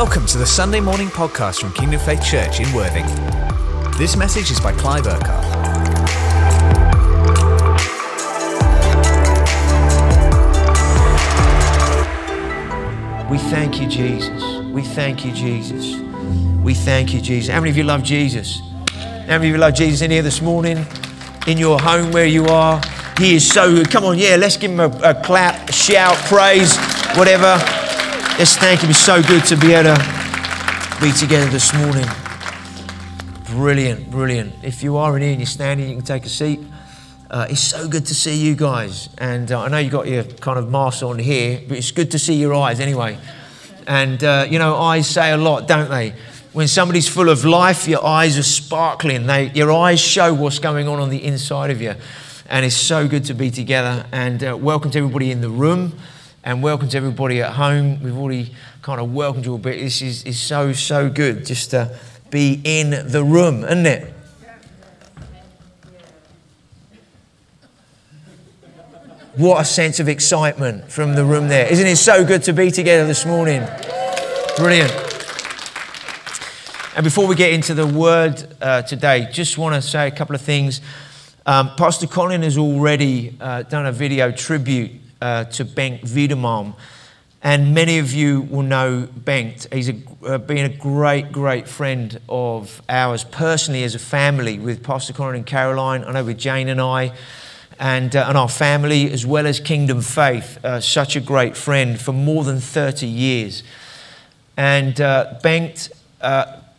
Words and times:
Welcome 0.00 0.26
to 0.26 0.38
the 0.38 0.46
Sunday 0.46 0.78
morning 0.78 1.08
podcast 1.08 1.60
from 1.60 1.72
Kingdom 1.72 1.98
Faith 1.98 2.22
Church 2.24 2.60
in 2.60 2.72
Worthing. 2.72 3.04
This 3.98 4.16
message 4.16 4.48
is 4.48 4.60
by 4.60 4.70
Clive 4.70 5.08
Urquhart. 5.08 5.44
We 13.28 13.38
thank 13.38 13.80
you, 13.80 13.88
Jesus. 13.88 14.40
We 14.66 14.82
thank 14.82 15.24
you, 15.24 15.32
Jesus. 15.32 16.00
We 16.62 16.74
thank 16.74 17.12
you, 17.12 17.20
Jesus. 17.20 17.52
How 17.52 17.58
many 17.58 17.70
of 17.70 17.76
you 17.76 17.82
love 17.82 18.04
Jesus? 18.04 18.60
How 18.92 19.38
many 19.38 19.48
of 19.48 19.54
you 19.54 19.58
love 19.58 19.74
Jesus 19.74 20.02
in 20.02 20.12
here 20.12 20.22
this 20.22 20.40
morning? 20.40 20.86
In 21.48 21.58
your 21.58 21.80
home 21.80 22.12
where 22.12 22.24
you 22.24 22.46
are? 22.46 22.80
He 23.18 23.34
is 23.34 23.52
so 23.52 23.74
good. 23.74 23.90
Come 23.90 24.04
on, 24.04 24.16
yeah, 24.16 24.36
let's 24.36 24.56
give 24.56 24.70
him 24.70 24.78
a, 24.78 24.90
a 25.02 25.20
clap, 25.24 25.68
a 25.68 25.72
shout, 25.72 26.14
praise, 26.28 26.76
whatever. 27.16 27.58
Let's 28.38 28.56
thank 28.56 28.82
him. 28.82 28.90
It's 28.90 29.00
so 29.00 29.20
good 29.20 29.44
to 29.46 29.56
be 29.56 29.72
able 29.72 29.96
to 29.96 30.96
be 31.00 31.10
together 31.10 31.50
this 31.50 31.74
morning. 31.74 32.06
Brilliant, 33.46 34.12
brilliant. 34.12 34.54
If 34.62 34.84
you 34.84 34.96
are 34.96 35.16
in 35.16 35.22
here 35.22 35.32
and 35.32 35.40
you're 35.40 35.46
standing, 35.46 35.88
you 35.88 35.96
can 35.96 36.04
take 36.04 36.24
a 36.24 36.28
seat. 36.28 36.60
Uh, 37.28 37.48
it's 37.50 37.60
so 37.60 37.88
good 37.88 38.06
to 38.06 38.14
see 38.14 38.36
you 38.36 38.54
guys. 38.54 39.08
And 39.18 39.50
uh, 39.50 39.62
I 39.62 39.68
know 39.68 39.78
you 39.78 39.90
got 39.90 40.06
your 40.06 40.22
kind 40.22 40.56
of 40.56 40.70
mask 40.70 41.02
on 41.02 41.18
here, 41.18 41.60
but 41.66 41.78
it's 41.78 41.90
good 41.90 42.12
to 42.12 42.18
see 42.20 42.34
your 42.34 42.54
eyes 42.54 42.78
anyway. 42.78 43.18
And, 43.88 44.22
uh, 44.22 44.46
you 44.48 44.60
know, 44.60 44.76
eyes 44.76 45.08
say 45.08 45.32
a 45.32 45.36
lot, 45.36 45.66
don't 45.66 45.90
they? 45.90 46.14
When 46.52 46.68
somebody's 46.68 47.08
full 47.08 47.30
of 47.30 47.44
life, 47.44 47.88
your 47.88 48.06
eyes 48.06 48.38
are 48.38 48.44
sparkling. 48.44 49.26
They, 49.26 49.50
your 49.50 49.72
eyes 49.72 49.98
show 49.98 50.32
what's 50.32 50.60
going 50.60 50.86
on 50.86 51.00
on 51.00 51.10
the 51.10 51.24
inside 51.24 51.72
of 51.72 51.82
you 51.82 51.96
and 52.48 52.64
it's 52.64 52.76
so 52.76 53.06
good 53.06 53.24
to 53.26 53.34
be 53.34 53.50
together. 53.50 54.06
And 54.10 54.42
uh, 54.42 54.56
welcome 54.56 54.90
to 54.92 54.98
everybody 54.98 55.30
in 55.30 55.40
the 55.40 55.50
room, 55.50 55.98
and 56.48 56.62
welcome 56.62 56.88
to 56.88 56.96
everybody 56.96 57.42
at 57.42 57.52
home. 57.52 58.02
We've 58.02 58.16
already 58.16 58.54
kind 58.80 59.02
of 59.02 59.12
welcomed 59.12 59.44
you 59.44 59.54
a 59.54 59.58
bit. 59.58 59.80
This 59.80 60.00
is, 60.00 60.24
is 60.24 60.40
so, 60.40 60.72
so 60.72 61.10
good 61.10 61.44
just 61.44 61.72
to 61.72 61.94
be 62.30 62.58
in 62.64 63.06
the 63.06 63.22
room, 63.22 63.64
isn't 63.64 63.84
it? 63.84 64.14
What 69.36 69.60
a 69.60 69.64
sense 69.66 70.00
of 70.00 70.08
excitement 70.08 70.90
from 70.90 71.14
the 71.16 71.22
room 71.22 71.48
there. 71.48 71.70
Isn't 71.70 71.86
it 71.86 71.96
so 71.96 72.24
good 72.24 72.42
to 72.44 72.54
be 72.54 72.70
together 72.70 73.06
this 73.06 73.26
morning? 73.26 73.62
Brilliant. 74.56 74.90
And 76.96 77.04
before 77.04 77.26
we 77.26 77.34
get 77.34 77.52
into 77.52 77.74
the 77.74 77.86
word 77.86 78.42
uh, 78.62 78.80
today, 78.80 79.28
just 79.30 79.58
want 79.58 79.74
to 79.74 79.82
say 79.82 80.08
a 80.08 80.10
couple 80.10 80.34
of 80.34 80.40
things. 80.40 80.80
Um, 81.44 81.72
Pastor 81.76 82.06
Colin 82.06 82.40
has 82.40 82.56
already 82.56 83.36
uh, 83.38 83.64
done 83.64 83.84
a 83.84 83.92
video 83.92 84.32
tribute 84.32 84.92
uh, 85.20 85.44
to 85.44 85.64
Bengt 85.64 86.02
Wedemalm, 86.02 86.74
and 87.42 87.74
many 87.74 87.98
of 87.98 88.12
you 88.12 88.42
will 88.42 88.62
know 88.62 89.08
Bengt. 89.14 89.72
He's 89.72 89.88
a, 89.88 89.96
uh, 90.24 90.38
been 90.38 90.64
a 90.64 90.76
great, 90.76 91.30
great 91.30 91.68
friend 91.68 92.20
of 92.28 92.82
ours 92.88 93.24
personally 93.24 93.84
as 93.84 93.94
a 93.94 93.98
family 93.98 94.58
with 94.58 94.82
Pastor 94.82 95.12
Colin 95.12 95.36
and 95.36 95.46
Caroline. 95.46 96.02
I 96.04 96.12
know 96.12 96.24
with 96.24 96.38
Jane 96.38 96.68
and 96.68 96.80
I. 96.80 97.12
And, 97.80 98.16
uh, 98.16 98.26
and 98.28 98.36
our 98.36 98.48
family, 98.48 99.08
as 99.12 99.24
well 99.24 99.46
as 99.46 99.60
Kingdom 99.60 100.02
Faith, 100.02 100.58
uh, 100.64 100.80
such 100.80 101.14
a 101.14 101.20
great 101.20 101.56
friend 101.56 102.00
for 102.00 102.10
more 102.10 102.42
than 102.42 102.58
30 102.58 103.06
years. 103.06 103.62
And 104.56 105.00
uh, 105.00 105.34
Bengt, 105.40 105.92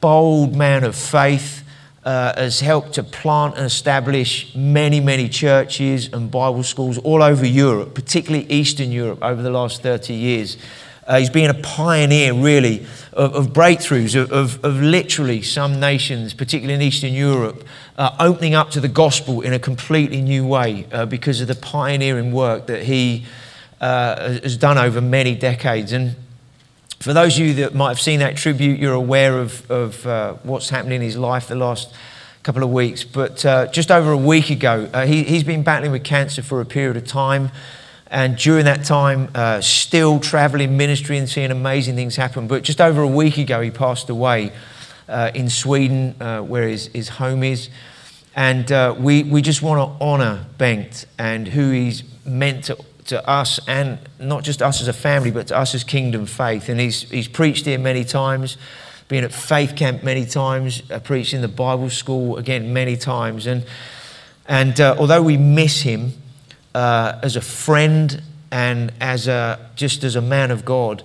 bold 0.01 0.55
man 0.55 0.83
of 0.83 0.95
faith, 0.95 1.63
uh, 2.05 2.33
has 2.35 2.59
helped 2.59 2.93
to 2.93 3.03
plant 3.03 3.55
and 3.57 3.65
establish 3.65 4.53
many, 4.55 4.99
many 4.99 5.27
churches 5.27 6.11
and 6.13 6.31
Bible 6.31 6.63
schools 6.63 6.97
all 6.99 7.21
over 7.21 7.45
Europe, 7.45 7.93
particularly 7.93 8.45
Eastern 8.49 8.91
Europe, 8.91 9.19
over 9.21 9.41
the 9.41 9.49
last 9.49 9.81
30 9.81 10.13
years. 10.13 10.57
Uh, 11.05 11.17
he's 11.17 11.29
been 11.29 11.49
a 11.49 11.55
pioneer, 11.55 12.33
really, 12.33 12.85
of, 13.13 13.33
of 13.33 13.47
breakthroughs, 13.47 14.15
of, 14.15 14.31
of, 14.31 14.63
of, 14.63 14.79
literally 14.79 15.41
some 15.41 15.79
nations, 15.79 16.35
particularly 16.35 16.75
in 16.75 16.81
Eastern 16.81 17.13
Europe, 17.13 17.65
uh, 17.97 18.15
opening 18.19 18.53
up 18.53 18.69
to 18.69 18.79
the 18.79 18.87
gospel 18.87 19.41
in 19.41 19.51
a 19.51 19.59
completely 19.59 20.21
new 20.21 20.45
way 20.45 20.85
uh, 20.91 21.07
because 21.07 21.41
of 21.41 21.47
the 21.47 21.55
pioneering 21.55 22.31
work 22.31 22.67
that 22.67 22.83
he 22.83 23.25
uh, 23.81 24.39
has 24.43 24.55
done 24.55 24.77
over 24.77 25.01
many 25.01 25.33
decades. 25.33 25.91
And 25.91 26.15
for 26.99 27.13
those 27.13 27.39
of 27.39 27.45
you 27.45 27.53
that 27.55 27.73
might 27.73 27.89
have 27.89 28.01
seen 28.01 28.19
that 28.19 28.35
tribute, 28.35 28.77
you're 28.77 28.93
aware 28.93 29.39
of, 29.39 29.69
of 29.71 30.05
uh, 30.05 30.33
what's 30.43 30.69
happened 30.69 30.91
in 30.91 31.01
his 31.01 31.15
life 31.15 31.47
the 31.47 31.55
last 31.55 31.93
couple 32.43 32.61
of 32.61 32.71
weeks. 32.71 33.05
But 33.05 33.45
uh, 33.45 33.67
just 33.67 33.89
over 33.89 34.11
a 34.11 34.17
week 34.17 34.49
ago, 34.49 34.89
uh, 34.93 35.05
he, 35.05 35.23
has 35.23 35.43
been 35.43 35.63
battling 35.63 35.93
with 35.93 36.03
cancer 36.03 36.43
for 36.43 36.59
a 36.59 36.65
period 36.65 36.97
of 36.97 37.07
time. 37.07 37.51
And 38.11 38.35
during 38.37 38.65
that 38.65 38.83
time, 38.83 39.29
uh, 39.33 39.61
still 39.61 40.19
traveling 40.19 40.75
ministry 40.75 41.17
and 41.17 41.29
seeing 41.29 41.51
amazing 41.51 41.95
things 41.95 42.17
happen. 42.17 42.47
But 42.47 42.63
just 42.63 42.81
over 42.81 43.01
a 43.01 43.07
week 43.07 43.37
ago, 43.37 43.61
he 43.61 43.71
passed 43.71 44.09
away 44.09 44.51
uh, 45.07 45.31
in 45.33 45.49
Sweden, 45.49 46.15
uh, 46.19 46.41
where 46.41 46.67
his, 46.67 46.87
his 46.87 47.07
home 47.07 47.43
is. 47.43 47.69
And 48.35 48.69
we, 49.01 49.23
we 49.23 49.41
just 49.41 49.61
want 49.61 49.79
to 49.79 50.03
honor 50.03 50.45
Bengt 50.57 51.05
and 51.17 51.47
who 51.47 51.71
he's 51.71 52.03
meant 52.25 52.65
to 52.65 52.77
to 53.09 53.27
us 53.29 53.59
and 53.67 53.99
not 54.19 54.43
just 54.43 54.61
us 54.61 54.81
as 54.81 54.87
a 54.87 54.93
family, 54.93 55.31
but 55.31 55.47
to 55.47 55.57
us 55.57 55.75
as 55.75 55.83
Kingdom 55.83 56.25
Faith. 56.25 56.69
And 56.69 56.79
he's, 56.79 57.01
he's 57.09 57.27
preached 57.27 57.65
here 57.65 57.77
many 57.77 58.03
times, 58.03 58.57
been 59.07 59.23
at 59.23 59.33
Faith 59.33 59.75
Camp 59.75 60.03
many 60.03 60.25
times, 60.25 60.81
uh, 60.89 60.99
preached 60.99 61.33
in 61.33 61.41
the 61.41 61.47
Bible 61.47 61.89
school 61.89 62.37
again 62.37 62.73
many 62.73 62.95
times. 62.95 63.47
And, 63.47 63.65
and 64.47 64.79
uh, 64.79 64.95
although 64.97 65.21
we 65.21 65.37
miss 65.37 65.81
him 65.81 66.13
uh, 66.73 67.19
as 67.21 67.35
a 67.35 67.41
friend 67.41 68.21
and 68.51 68.91
as 69.01 69.27
a, 69.27 69.69
just 69.75 70.03
as 70.03 70.15
a 70.15 70.21
man 70.21 70.51
of 70.51 70.63
God, 70.63 71.03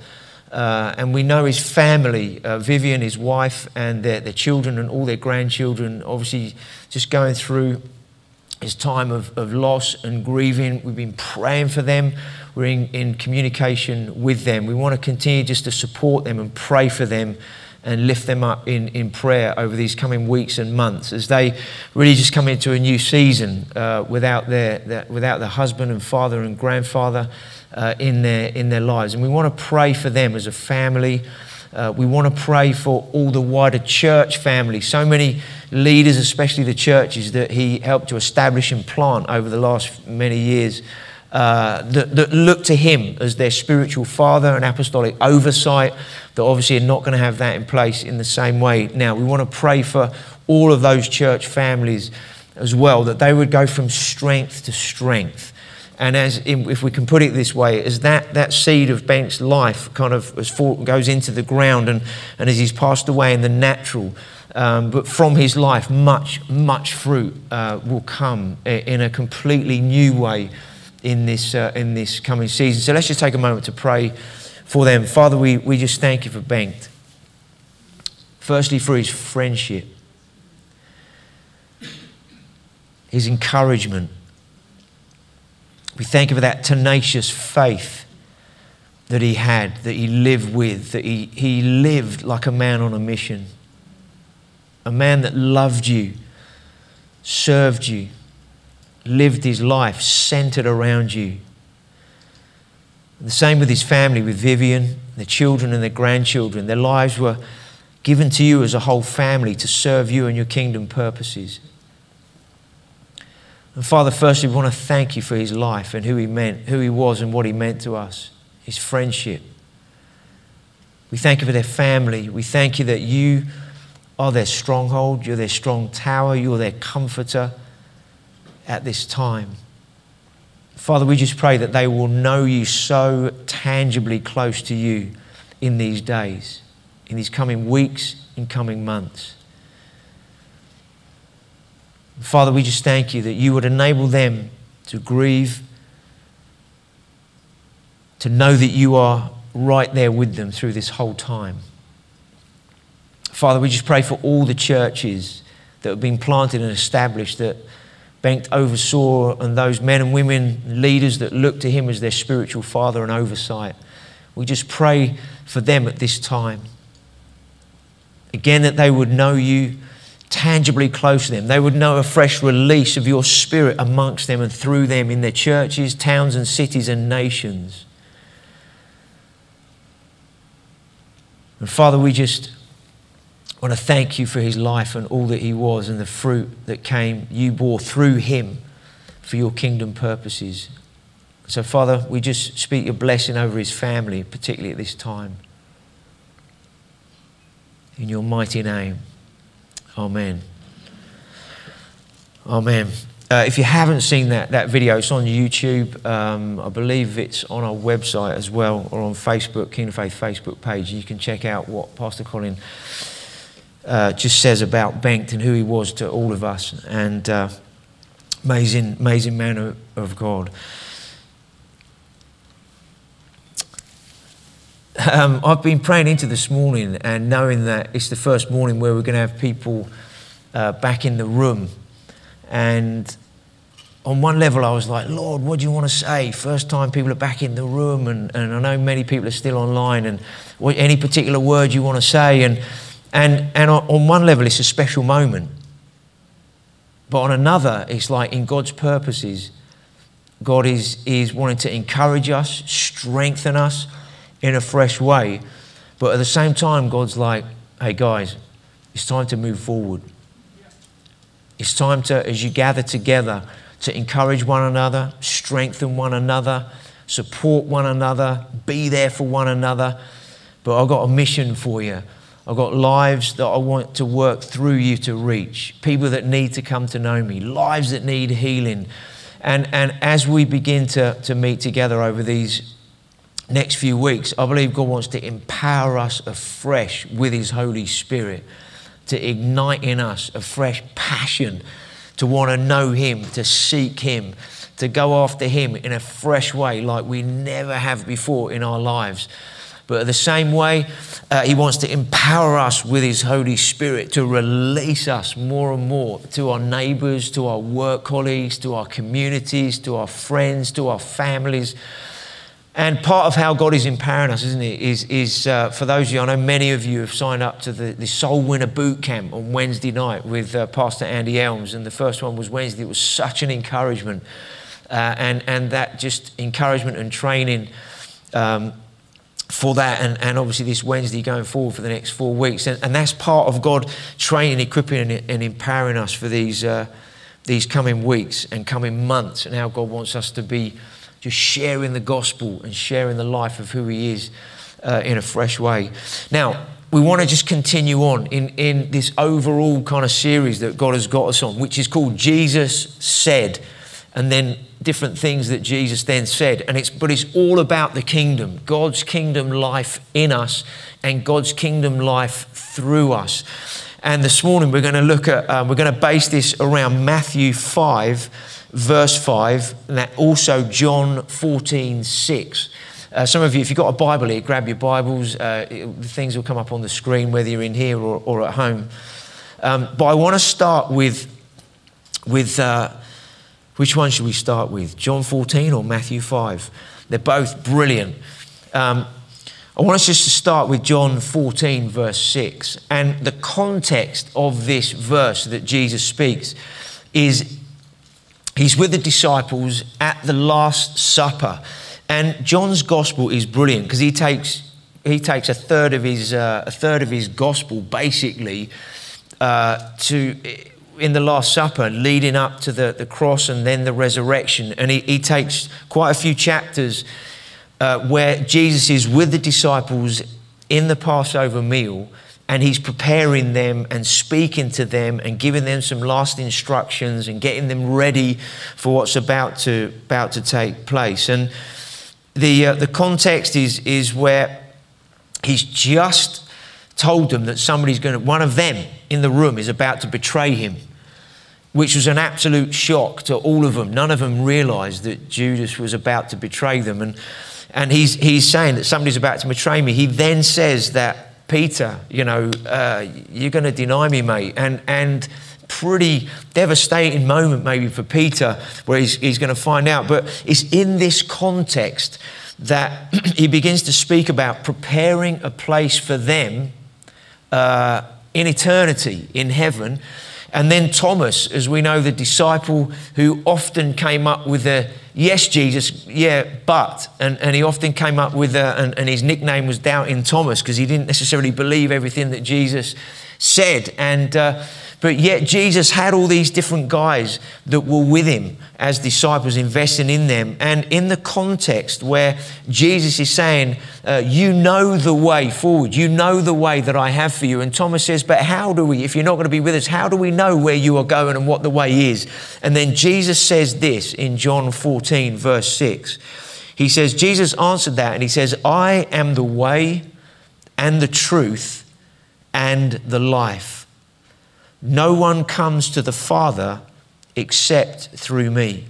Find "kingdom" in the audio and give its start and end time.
110.44-110.86, 189.50-189.94, 209.70-209.92, 358.02-358.60, 359.02-359.48, 361.54-362.00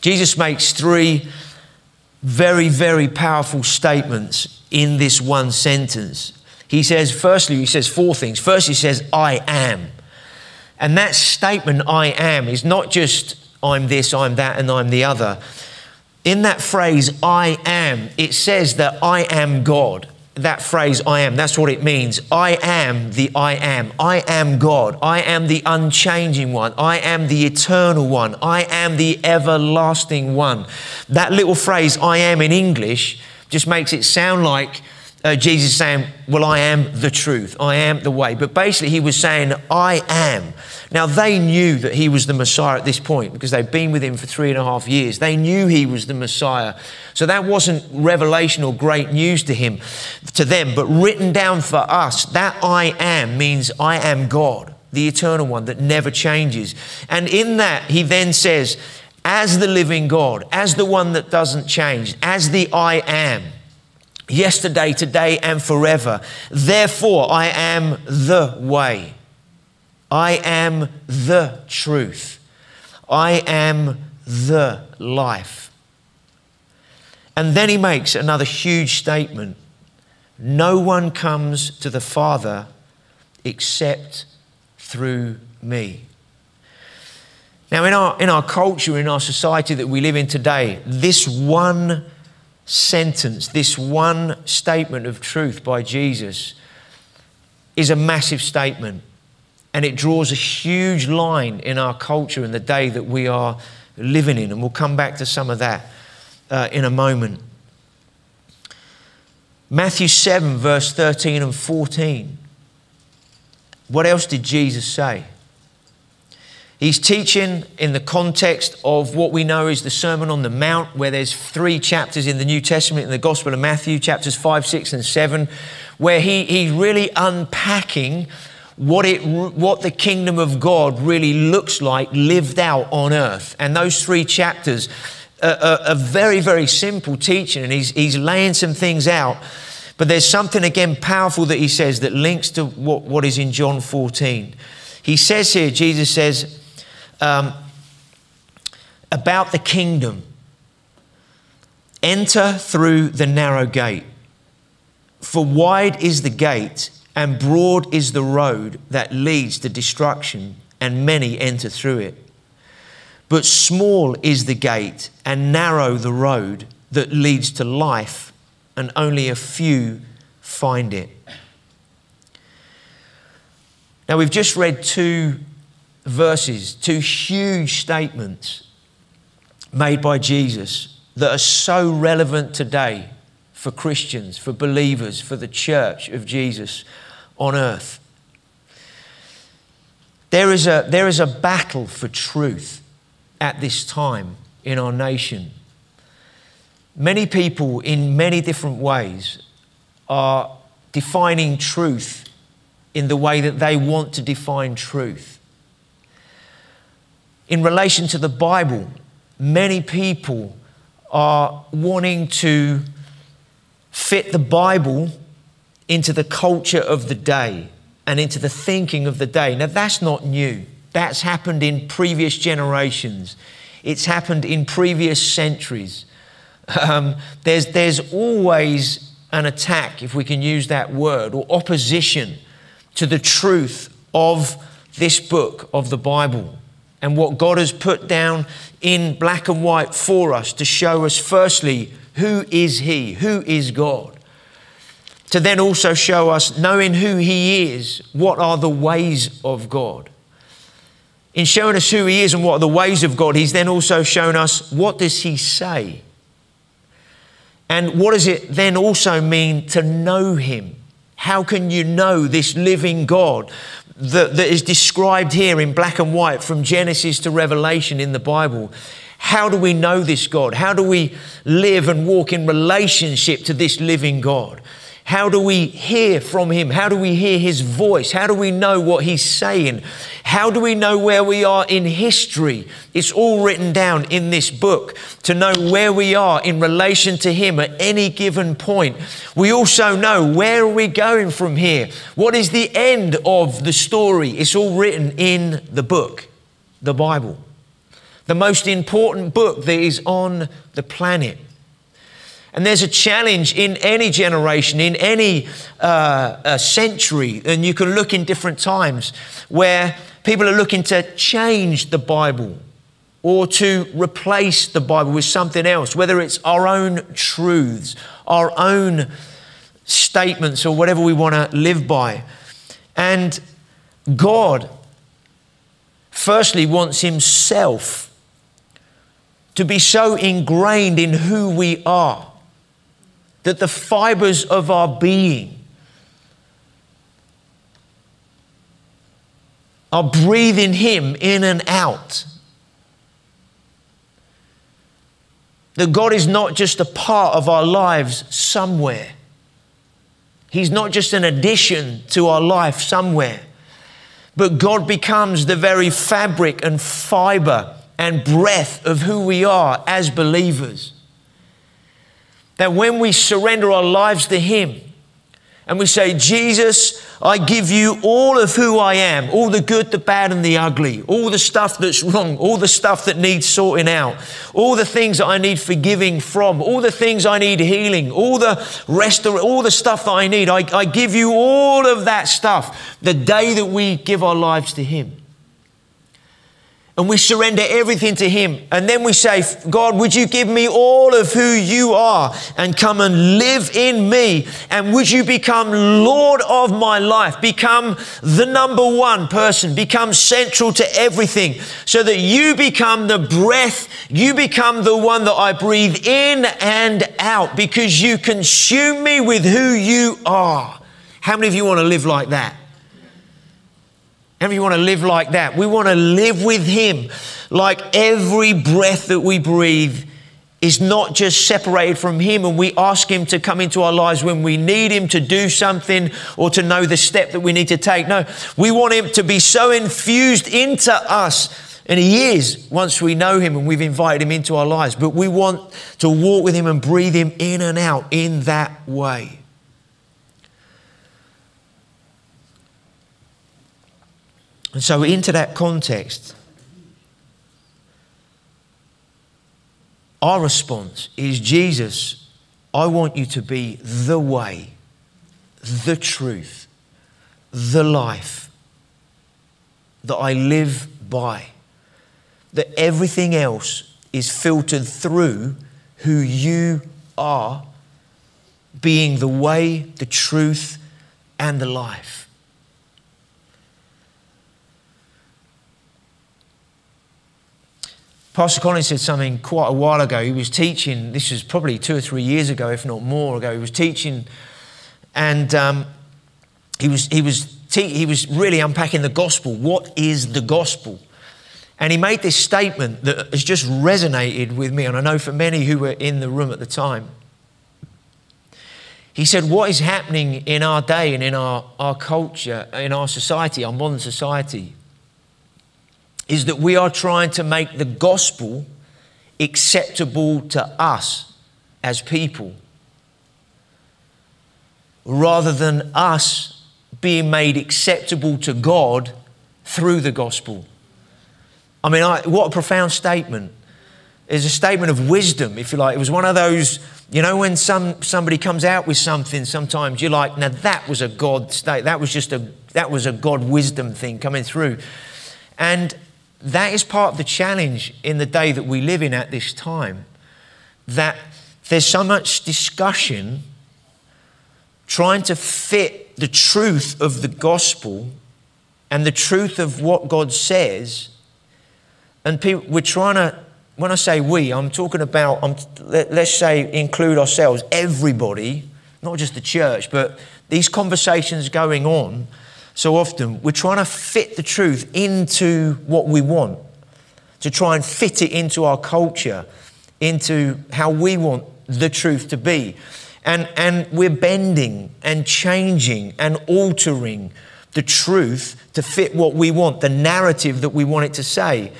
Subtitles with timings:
[0.00, 1.28] Jesus makes three
[2.22, 6.32] very, very powerful statements in this one sentence.
[6.66, 8.38] He says, firstly, he says four things.
[8.38, 9.88] First, he says, I am.
[10.80, 15.04] And that statement, I am, is not just I'm this, I'm that, and I'm the
[15.04, 15.38] other.
[16.24, 21.34] In that phrase, I am, it says that I am God that phrase, I am,
[21.34, 22.20] that's what it means.
[22.30, 23.92] I am the I am.
[23.98, 24.98] I am God.
[25.02, 26.74] I am the unchanging one.
[26.76, 28.36] I am the eternal one.
[28.42, 30.66] I am the everlasting one.
[31.08, 34.82] That little phrase, I am in English, just makes it sound like
[35.26, 38.36] uh, Jesus saying, Well, I am the truth, I am the way.
[38.36, 40.54] But basically, he was saying, I am.
[40.92, 44.04] Now, they knew that he was the Messiah at this point because they'd been with
[44.04, 45.18] him for three and a half years.
[45.18, 46.74] They knew he was the Messiah.
[47.12, 49.80] So that wasn't revelation or great news to him,
[50.34, 50.74] to them.
[50.76, 55.64] But written down for us, that I am means I am God, the eternal one
[55.64, 56.76] that never changes.
[57.08, 58.76] And in that, he then says,
[59.24, 63.42] as the living God, as the one that doesn't change, as the I am
[64.28, 66.20] yesterday, today, and forever.
[66.50, 69.14] Therefore, I am the way.
[70.10, 72.38] I am the truth.
[73.08, 75.70] I am the life.
[77.36, 79.56] And then he makes another huge statement
[80.38, 82.66] No one comes to the Father
[83.44, 84.26] except
[84.78, 86.02] through me.
[87.70, 91.26] Now, in our, in our culture, in our society that we live in today, this
[91.26, 92.04] one
[92.66, 96.54] sentence, this one statement of truth by Jesus,
[97.76, 99.02] is a massive statement.
[99.72, 103.58] And it draws a huge line in our culture in the day that we are
[103.96, 104.50] living in.
[104.50, 105.86] And we'll come back to some of that
[106.50, 107.40] uh, in a moment.
[109.70, 112.38] Matthew 7, verse 13 and 14.
[113.88, 115.24] What else did Jesus say?
[116.78, 120.94] He's teaching in the context of what we know is the Sermon on the Mount,
[120.94, 124.66] where there's three chapters in the New Testament in the Gospel of Matthew, chapters 5,
[124.66, 125.48] 6, and 7,
[125.96, 128.26] where he, he's really unpacking
[128.76, 133.56] what, it, what the kingdom of God really looks like lived out on earth.
[133.58, 134.90] And those three chapters
[135.42, 139.38] are, are, are very, very simple teaching, and he's, he's laying some things out.
[139.96, 143.50] But there's something, again, powerful that he says that links to what, what is in
[143.50, 144.54] John 14.
[145.02, 146.55] He says here, Jesus says,
[147.20, 147.52] um,
[149.10, 150.22] about the kingdom.
[152.02, 154.04] Enter through the narrow gate.
[155.20, 161.06] For wide is the gate and broad is the road that leads to destruction, and
[161.06, 162.14] many enter through it.
[163.30, 168.32] But small is the gate and narrow the road that leads to life,
[168.76, 170.02] and only a few
[170.42, 171.08] find it.
[174.08, 175.40] Now, we've just read two
[176.06, 178.66] verses, two huge statements
[179.72, 183.10] made by Jesus that are so relevant today
[183.52, 186.84] for Christians, for believers, for the church of Jesus
[187.36, 187.98] on earth.
[190.30, 192.82] There is a, there is a battle for truth
[193.40, 195.50] at this time in our nation.
[196.94, 199.42] Many people, in many different ways,
[200.08, 200.56] are
[200.92, 202.24] defining truth
[202.94, 205.35] in the way that they want to define truth.
[207.48, 208.90] In relation to the Bible,
[209.38, 210.56] many people
[211.10, 212.80] are wanting to
[213.90, 215.10] fit the Bible
[215.88, 217.68] into the culture of the day
[218.06, 219.54] and into the thinking of the day.
[219.54, 220.66] Now, that's not new.
[220.92, 223.36] That's happened in previous generations,
[223.82, 226.04] it's happened in previous centuries.
[226.80, 232.38] Um, there's, there's always an attack, if we can use that word, or opposition
[232.96, 234.56] to the truth of
[234.96, 236.58] this book of the Bible
[237.02, 238.46] and what God has put down
[238.80, 243.70] in black and white for us to show us, firstly, who is He, who is
[243.70, 244.18] God.
[245.30, 250.10] To then also show us, knowing who He is, what are the ways of God.
[251.34, 253.68] In showing us who He is and what are the ways of God, He's then
[253.68, 256.02] also shown us what does He say.
[257.68, 260.76] And what does it then also mean to know Him?
[261.16, 263.50] How can you know this living God
[263.96, 268.18] that, that is described here in black and white from Genesis to Revelation in the
[268.18, 268.72] Bible?
[269.18, 270.54] How do we know this God?
[270.54, 274.60] How do we live and walk in relationship to this living God?
[275.06, 276.70] How do we hear from Him?
[276.70, 278.10] How do we hear His voice?
[278.10, 279.82] How do we know what He's saying?
[280.24, 282.66] How do we know where we are in history?
[282.92, 287.32] It's all written down in this book to know where we are in relation to
[287.32, 288.96] Him at any given point.
[289.36, 291.88] We also know where are we going from here?
[292.16, 294.30] What is the end of the story?
[294.30, 296.26] It's all written in the book,
[296.82, 297.38] the Bible.
[298.26, 301.38] The most important book that is on the planet.
[302.56, 305.46] And there's a challenge in any generation, in any
[305.78, 309.12] uh, uh, century, and you can look in different times
[309.50, 309.94] where
[310.24, 312.56] people are looking to change the Bible
[313.22, 317.94] or to replace the Bible with something else, whether it's our own truths,
[318.26, 319.08] our own
[319.84, 322.24] statements, or whatever we want to live by.
[322.96, 323.38] And
[324.16, 324.70] God,
[326.10, 328.10] firstly, wants Himself
[329.56, 332.32] to be so ingrained in who we are
[333.46, 335.56] that the fibers of our being
[339.92, 342.24] are breathing Him in and out.
[345.74, 349.10] That God is not just a part of our lives somewhere.
[350.50, 353.42] He's not just an addition to our life somewhere,
[354.34, 360.10] but God becomes the very fabric and fiber and breath of who we are as
[360.10, 360.95] believers.
[362.56, 364.80] That when we surrender our lives to Him
[365.66, 369.90] and we say, Jesus, I give you all of who I am, all the good,
[369.90, 373.46] the bad, and the ugly, all the stuff that's wrong, all the stuff that needs
[373.46, 374.16] sorting out,
[374.54, 378.38] all the things that I need forgiving from, all the things I need healing, all
[378.38, 380.48] the rest, all the stuff that I need.
[380.48, 384.72] I, I give you all of that stuff the day that we give our lives
[384.74, 385.16] to Him
[386.98, 388.58] and we surrender everything to Him.
[388.72, 392.74] And then we say, God, would you give me all of who you are and
[392.74, 394.46] come and live in me?
[394.70, 397.38] And would you become Lord of my life?
[397.40, 403.88] Become the number one person, become central to everything so that you become the breath,
[404.08, 409.44] you become the one that I breathe in and out because you consume me with
[409.44, 410.80] who you are.
[411.20, 412.56] How many of you want to live like that?
[414.40, 415.56] How many want to live like that?
[415.56, 417.10] We want to live with Him
[417.48, 420.04] like every breath that we breathe
[420.60, 424.22] is not just separated from Him and we ask Him to come into our lives
[424.22, 427.68] when we need Him to do something or to know the step that we need
[427.68, 428.08] to take.
[428.08, 428.26] No,
[428.58, 431.80] we want Him to be so infused into us.
[431.86, 434.96] And He is once we know Him and we've invited Him into our lives.
[434.96, 438.86] But we want to walk with Him and breathe Him in and out in that
[438.86, 439.35] way.
[444.76, 446.34] And so, into that context,
[450.20, 452.28] our response is Jesus,
[452.74, 454.72] I want you to be the way,
[455.62, 456.66] the truth,
[457.52, 458.50] the life
[460.04, 461.46] that I live by.
[462.52, 465.56] That everything else is filtered through
[466.00, 466.82] who you
[467.16, 467.64] are,
[468.82, 470.76] being the way, the truth,
[471.38, 472.15] and the life.
[478.36, 480.22] Pastor Collins said something quite a while ago.
[480.22, 483.50] He was teaching, this was probably two or three years ago, if not more ago.
[483.50, 484.26] He was teaching,
[485.14, 485.86] and um,
[486.78, 489.54] he, was, he, was te- he was really unpacking the gospel.
[489.54, 491.00] What is the gospel?
[491.80, 495.32] And he made this statement that has just resonated with me, and I know for
[495.32, 497.08] many who were in the room at the time.
[499.14, 503.08] He said, What is happening in our day and in our, our culture, in our
[503.08, 504.74] society, our modern society,
[506.28, 508.66] is that we are trying to make the gospel
[509.38, 511.32] acceptable to us
[511.82, 512.54] as people
[515.04, 516.64] rather than us
[517.00, 519.12] being made acceptable to God
[519.64, 520.66] through the gospel.
[521.84, 523.52] I mean, I, what a profound statement.
[524.26, 525.94] It's a statement of wisdom, if you like.
[525.94, 526.80] It was one of those,
[527.12, 531.00] you know, when some, somebody comes out with something, sometimes you're like, now that was
[531.00, 531.84] a God state.
[531.84, 532.38] That was just a,
[532.72, 534.78] that was a God wisdom thing coming through.
[535.58, 535.96] And
[536.40, 539.52] that is part of the challenge in the day that we live in at this
[539.52, 540.04] time.
[540.86, 541.16] That
[541.68, 543.42] there's so much discussion
[544.86, 548.10] trying to fit the truth of the gospel
[548.90, 551.08] and the truth of what God says.
[552.24, 553.38] And people, we're trying to,
[553.76, 558.68] when I say we, I'm talking about, I'm, let, let's say, include ourselves, everybody,
[559.02, 560.18] not just the church, but
[560.48, 562.28] these conversations going on
[562.76, 566.58] so often, we're trying to fit the truth into what we want,
[567.40, 569.46] to try and fit it into our culture,
[569.98, 572.76] into how we want the truth to be.
[573.24, 577.32] And, and we're bending and changing and altering
[577.72, 581.72] the truth to fit what we want, the narrative that we want it to say.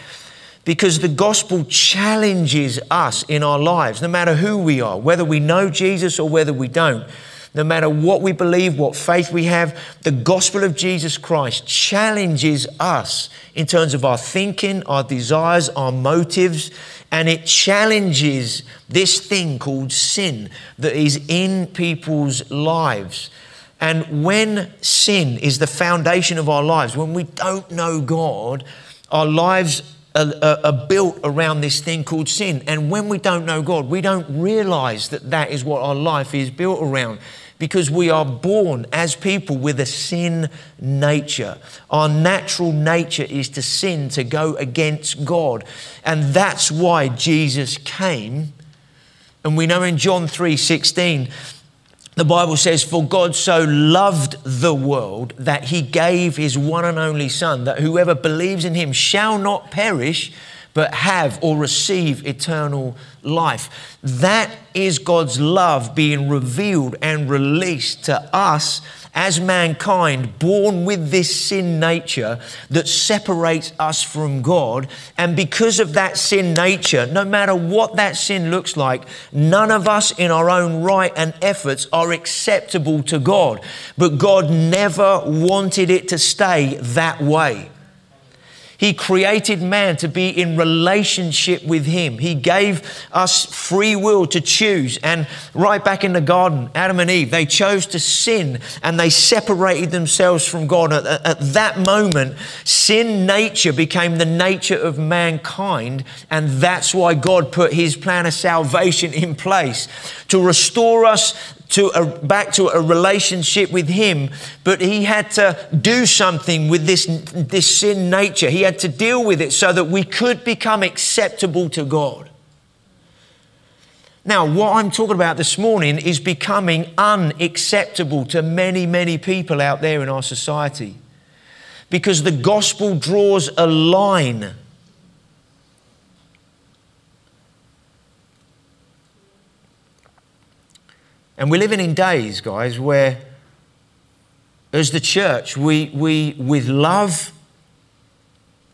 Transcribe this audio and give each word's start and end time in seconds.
Because 0.65 1.01
the 1.01 1.09
gospel 1.09 1.67
challenges 1.67 2.81
us 2.91 3.23
in 3.25 3.43
our 3.43 3.59
lives, 3.59 4.01
no 4.01 4.09
matter 4.09 4.35
who 4.35 4.57
we 4.57 4.81
are, 4.81 4.99
whether 4.99 5.27
we 5.27 5.41
know 5.41 5.69
Jesus 5.69 6.19
or 6.19 6.27
whether 6.27 6.55
we 6.55 6.69
don't. 6.69 7.07
No 7.57 7.65
matter 7.65 7.89
what 7.89 8.21
we 8.21 8.33
believe, 8.33 8.79
what 8.79 8.95
faith 8.95 9.33
we 9.33 9.45
have, 9.45 9.81
the 10.03 10.11
gospel 10.11 10.63
of 10.63 10.77
Jesus 10.77 11.17
Christ 11.17 11.67
challenges 11.67 12.67
us 12.79 13.31
in 13.55 13.65
terms 13.65 13.95
of 13.95 14.05
our 14.05 14.19
thinking, 14.19 14.83
our 14.85 15.03
desires, 15.03 15.71
our 15.71 15.91
motives, 15.91 16.71
and 17.11 17.31
it 17.31 17.47
challenges 17.47 18.63
this 18.91 19.27
thing 19.27 19.59
called 19.59 19.91
sin 19.91 20.51
that 20.79 20.95
is 20.95 21.25
in 21.29 21.67
people's 21.69 22.51
lives. 22.51 23.31
And 23.81 24.23
when 24.23 24.75
sin 24.83 25.39
is 25.39 25.59
the 25.59 25.67
foundation 25.67 26.37
of 26.37 26.51
our 26.51 26.63
lives, 26.63 26.95
when 26.95 27.15
we 27.15 27.23
don't 27.23 27.71
know 27.71 28.03
God, 28.03 28.65
our 29.11 29.27
lives 29.27 29.95
are, 30.15 30.87
built 30.89 31.21
around 31.25 31.63
this 31.63 31.81
thing 31.81 32.05
called 32.05 32.29
sin. 32.29 32.65
And 32.67 32.91
when 32.91 33.09
we 33.09 33.17
don't 33.17 33.47
know 33.47 33.63
God, 33.63 33.87
we 33.87 34.03
don't 34.03 34.27
realize 34.29 35.09
that 35.09 35.31
that 35.31 35.51
is 35.51 35.65
what 35.65 35.81
our 35.81 35.95
life 35.95 36.35
is 36.35 36.51
built 36.51 36.81
around 36.83 37.19
because 37.59 37.91
we 37.91 38.11
are 38.11 38.25
born 38.25 38.87
as 38.93 39.17
people 39.17 39.57
with 39.57 39.81
a 39.81 39.87
sin 39.87 40.51
nature. 40.81 41.59
Our 41.91 42.09
natural 42.09 42.73
nature 42.73 43.27
is 43.29 43.49
to 43.51 43.63
sin, 43.63 44.09
to 44.11 44.25
go 44.25 44.55
against 44.57 45.25
God. 45.25 45.65
And 46.05 46.35
that's 46.35 46.71
why 46.71 47.09
Jesus 47.09 47.79
came. 47.79 48.53
And 49.45 49.57
we 49.57 49.67
know 49.67 49.83
in 49.83 49.97
John 49.97 50.27
3 50.27 50.57
16, 50.57 51.29
the 52.17 52.25
Bible 52.25 52.57
says, 52.57 52.83
For 52.83 53.05
God 53.05 53.35
so 53.35 53.65
loved 53.65 54.37
the 54.43 54.75
world 54.75 55.35
that 55.39 55.65
he 55.65 55.83
gave 55.83 56.37
his 56.37 56.57
one 56.57 56.85
and 56.85 56.99
only 56.99 57.29
Son, 57.29 57.65
that 57.65 57.79
whoever 57.79 58.15
believes 58.15 58.65
in 58.65 58.75
him 58.75 58.93
shall 58.93 59.39
not 59.39 59.71
perish, 59.71 60.33
but 60.77 60.93
have 60.93 61.39
or 61.41 61.57
receive 61.57 62.27
eternal 62.27 62.95
life. 63.23 63.97
That 64.03 64.55
is 64.75 64.99
God's 64.99 65.41
love 65.41 65.95
being 65.95 66.29
revealed 66.29 66.97
and 67.01 67.31
released 67.31 68.05
to 68.05 68.21
us 68.37 68.83
as 69.15 69.41
mankind, 69.41 70.39
born 70.39 70.85
with 70.85 71.11
this 71.11 71.35
sin 71.35 71.81
nature 71.81 72.39
that 72.69 72.87
separates 72.87 73.73
us 73.79 74.03
from 74.03 74.43
God. 74.43 74.89
And 75.17 75.35
because 75.35 75.81
of 75.81 75.95
that 75.95 76.19
sin 76.19 76.55
nature, 76.55 77.07
no 77.07 77.25
matter 77.25 77.55
what 77.55 77.97
that 77.97 78.19
sin 78.19 78.51
looks 78.51 78.77
like, 78.77 79.05
none 79.33 79.71
of 79.71 79.89
us 79.89 80.11
in 80.19 80.31
our 80.31 80.51
own 80.51 80.83
right 80.83 81.13
and 81.17 81.33
efforts 81.41 81.87
are 81.91 82.13
acceptable 82.13 83.03
to 83.05 83.19
God. 83.19 83.63
But 83.97 84.19
God 84.19 84.51
never 84.51 85.23
wanted 85.25 85.89
it 85.89 86.09
to 86.09 86.19
stay 86.19 86.77
that 86.83 87.23
way. 87.23 87.71
He 88.79 88.93
created 88.93 89.63
man 89.63 89.97
to 89.99 90.09
be 90.09 90.29
in 90.29 90.57
relationship 90.57 91.65
with 91.65 91.87
Him. 91.87 92.19
He 92.19 92.35
gave 92.35 92.83
us 93.13 93.45
free 93.45 93.97
will 93.97 94.27
to 94.27 94.41
choose. 94.41 94.99
And 94.99 95.27
right 95.55 95.83
back 95.83 96.05
in 96.05 96.13
the 96.13 96.21
garden, 96.21 96.71
Adam 96.75 97.01
and 97.01 97.11
Eve, 97.11 97.31
they 97.31 97.47
chose 97.47 97.87
to 97.89 98.01
sin 98.01 98.61
and 98.83 99.01
they 99.01 99.11
separated 99.11 99.91
themselves 99.91 100.47
from 100.47 100.67
God. 100.67 100.93
At, 100.93 101.07
at 101.07 101.41
that 101.53 101.79
moment, 101.79 102.37
sin 102.65 103.27
nature 103.27 103.73
became 103.73 104.19
the 104.19 104.27
nature 104.27 104.79
of 104.79 104.99
mankind. 104.99 106.05
And 106.31 106.49
that's 106.49 106.95
why 106.95 107.15
God 107.15 107.53
put 107.53 107.73
His 107.73 107.97
plan 107.97 108.27
of 108.27 108.35
salvation 108.35 109.13
in 109.13 109.35
place 109.35 109.89
to 110.29 110.43
restore 110.43 111.05
us 111.05 111.55
to 111.71 111.89
a, 111.89 112.07
back 112.07 112.53
to 112.53 112.69
a 112.69 112.81
relationship 112.81 113.71
with 113.73 113.89
Him, 113.89 114.31
but 114.65 114.81
he 114.81 115.05
had 115.05 115.31
to 115.33 115.69
do 115.79 116.07
something 116.07 116.69
with 116.69 116.87
this, 116.87 117.07
this 117.33 117.79
sin 117.79 118.09
nature. 118.09 118.51
He 118.51 118.63
had 118.63 118.79
to 118.81 118.89
deal 118.89 119.25
with 119.25 119.41
it 119.41 119.53
so 119.53 119.73
that 119.73 119.85
we 119.85 120.05
could 120.05 120.45
become 120.45 120.83
acceptable 120.83 121.69
to 121.71 121.85
God. 121.85 122.31
Now, 124.25 124.45
what 124.45 124.77
I'm 124.77 124.91
talking 124.91 125.15
about 125.15 125.37
this 125.37 125.57
morning 125.57 125.99
is 125.99 126.19
becoming 126.19 126.93
unacceptable 126.99 128.25
to 128.27 128.43
many, 128.43 128.85
many 128.85 129.19
people 129.19 129.61
out 129.61 129.81
there 129.81 130.03
in 130.03 130.09
our 130.09 130.23
society 130.23 130.97
because 131.91 132.25
the 132.25 132.33
gospel 132.33 132.97
draws 132.97 133.49
a 133.57 133.67
line 133.67 134.55
And 141.39 141.51
we're 141.51 141.61
living 141.61 141.81
in 141.81 141.95
days, 141.95 142.41
guys, 142.41 142.79
where 142.81 143.19
as 144.73 144.91
the 144.91 145.01
church, 145.01 145.57
we, 145.57 145.91
we 145.95 146.35
with 146.39 146.69
love 146.69 147.33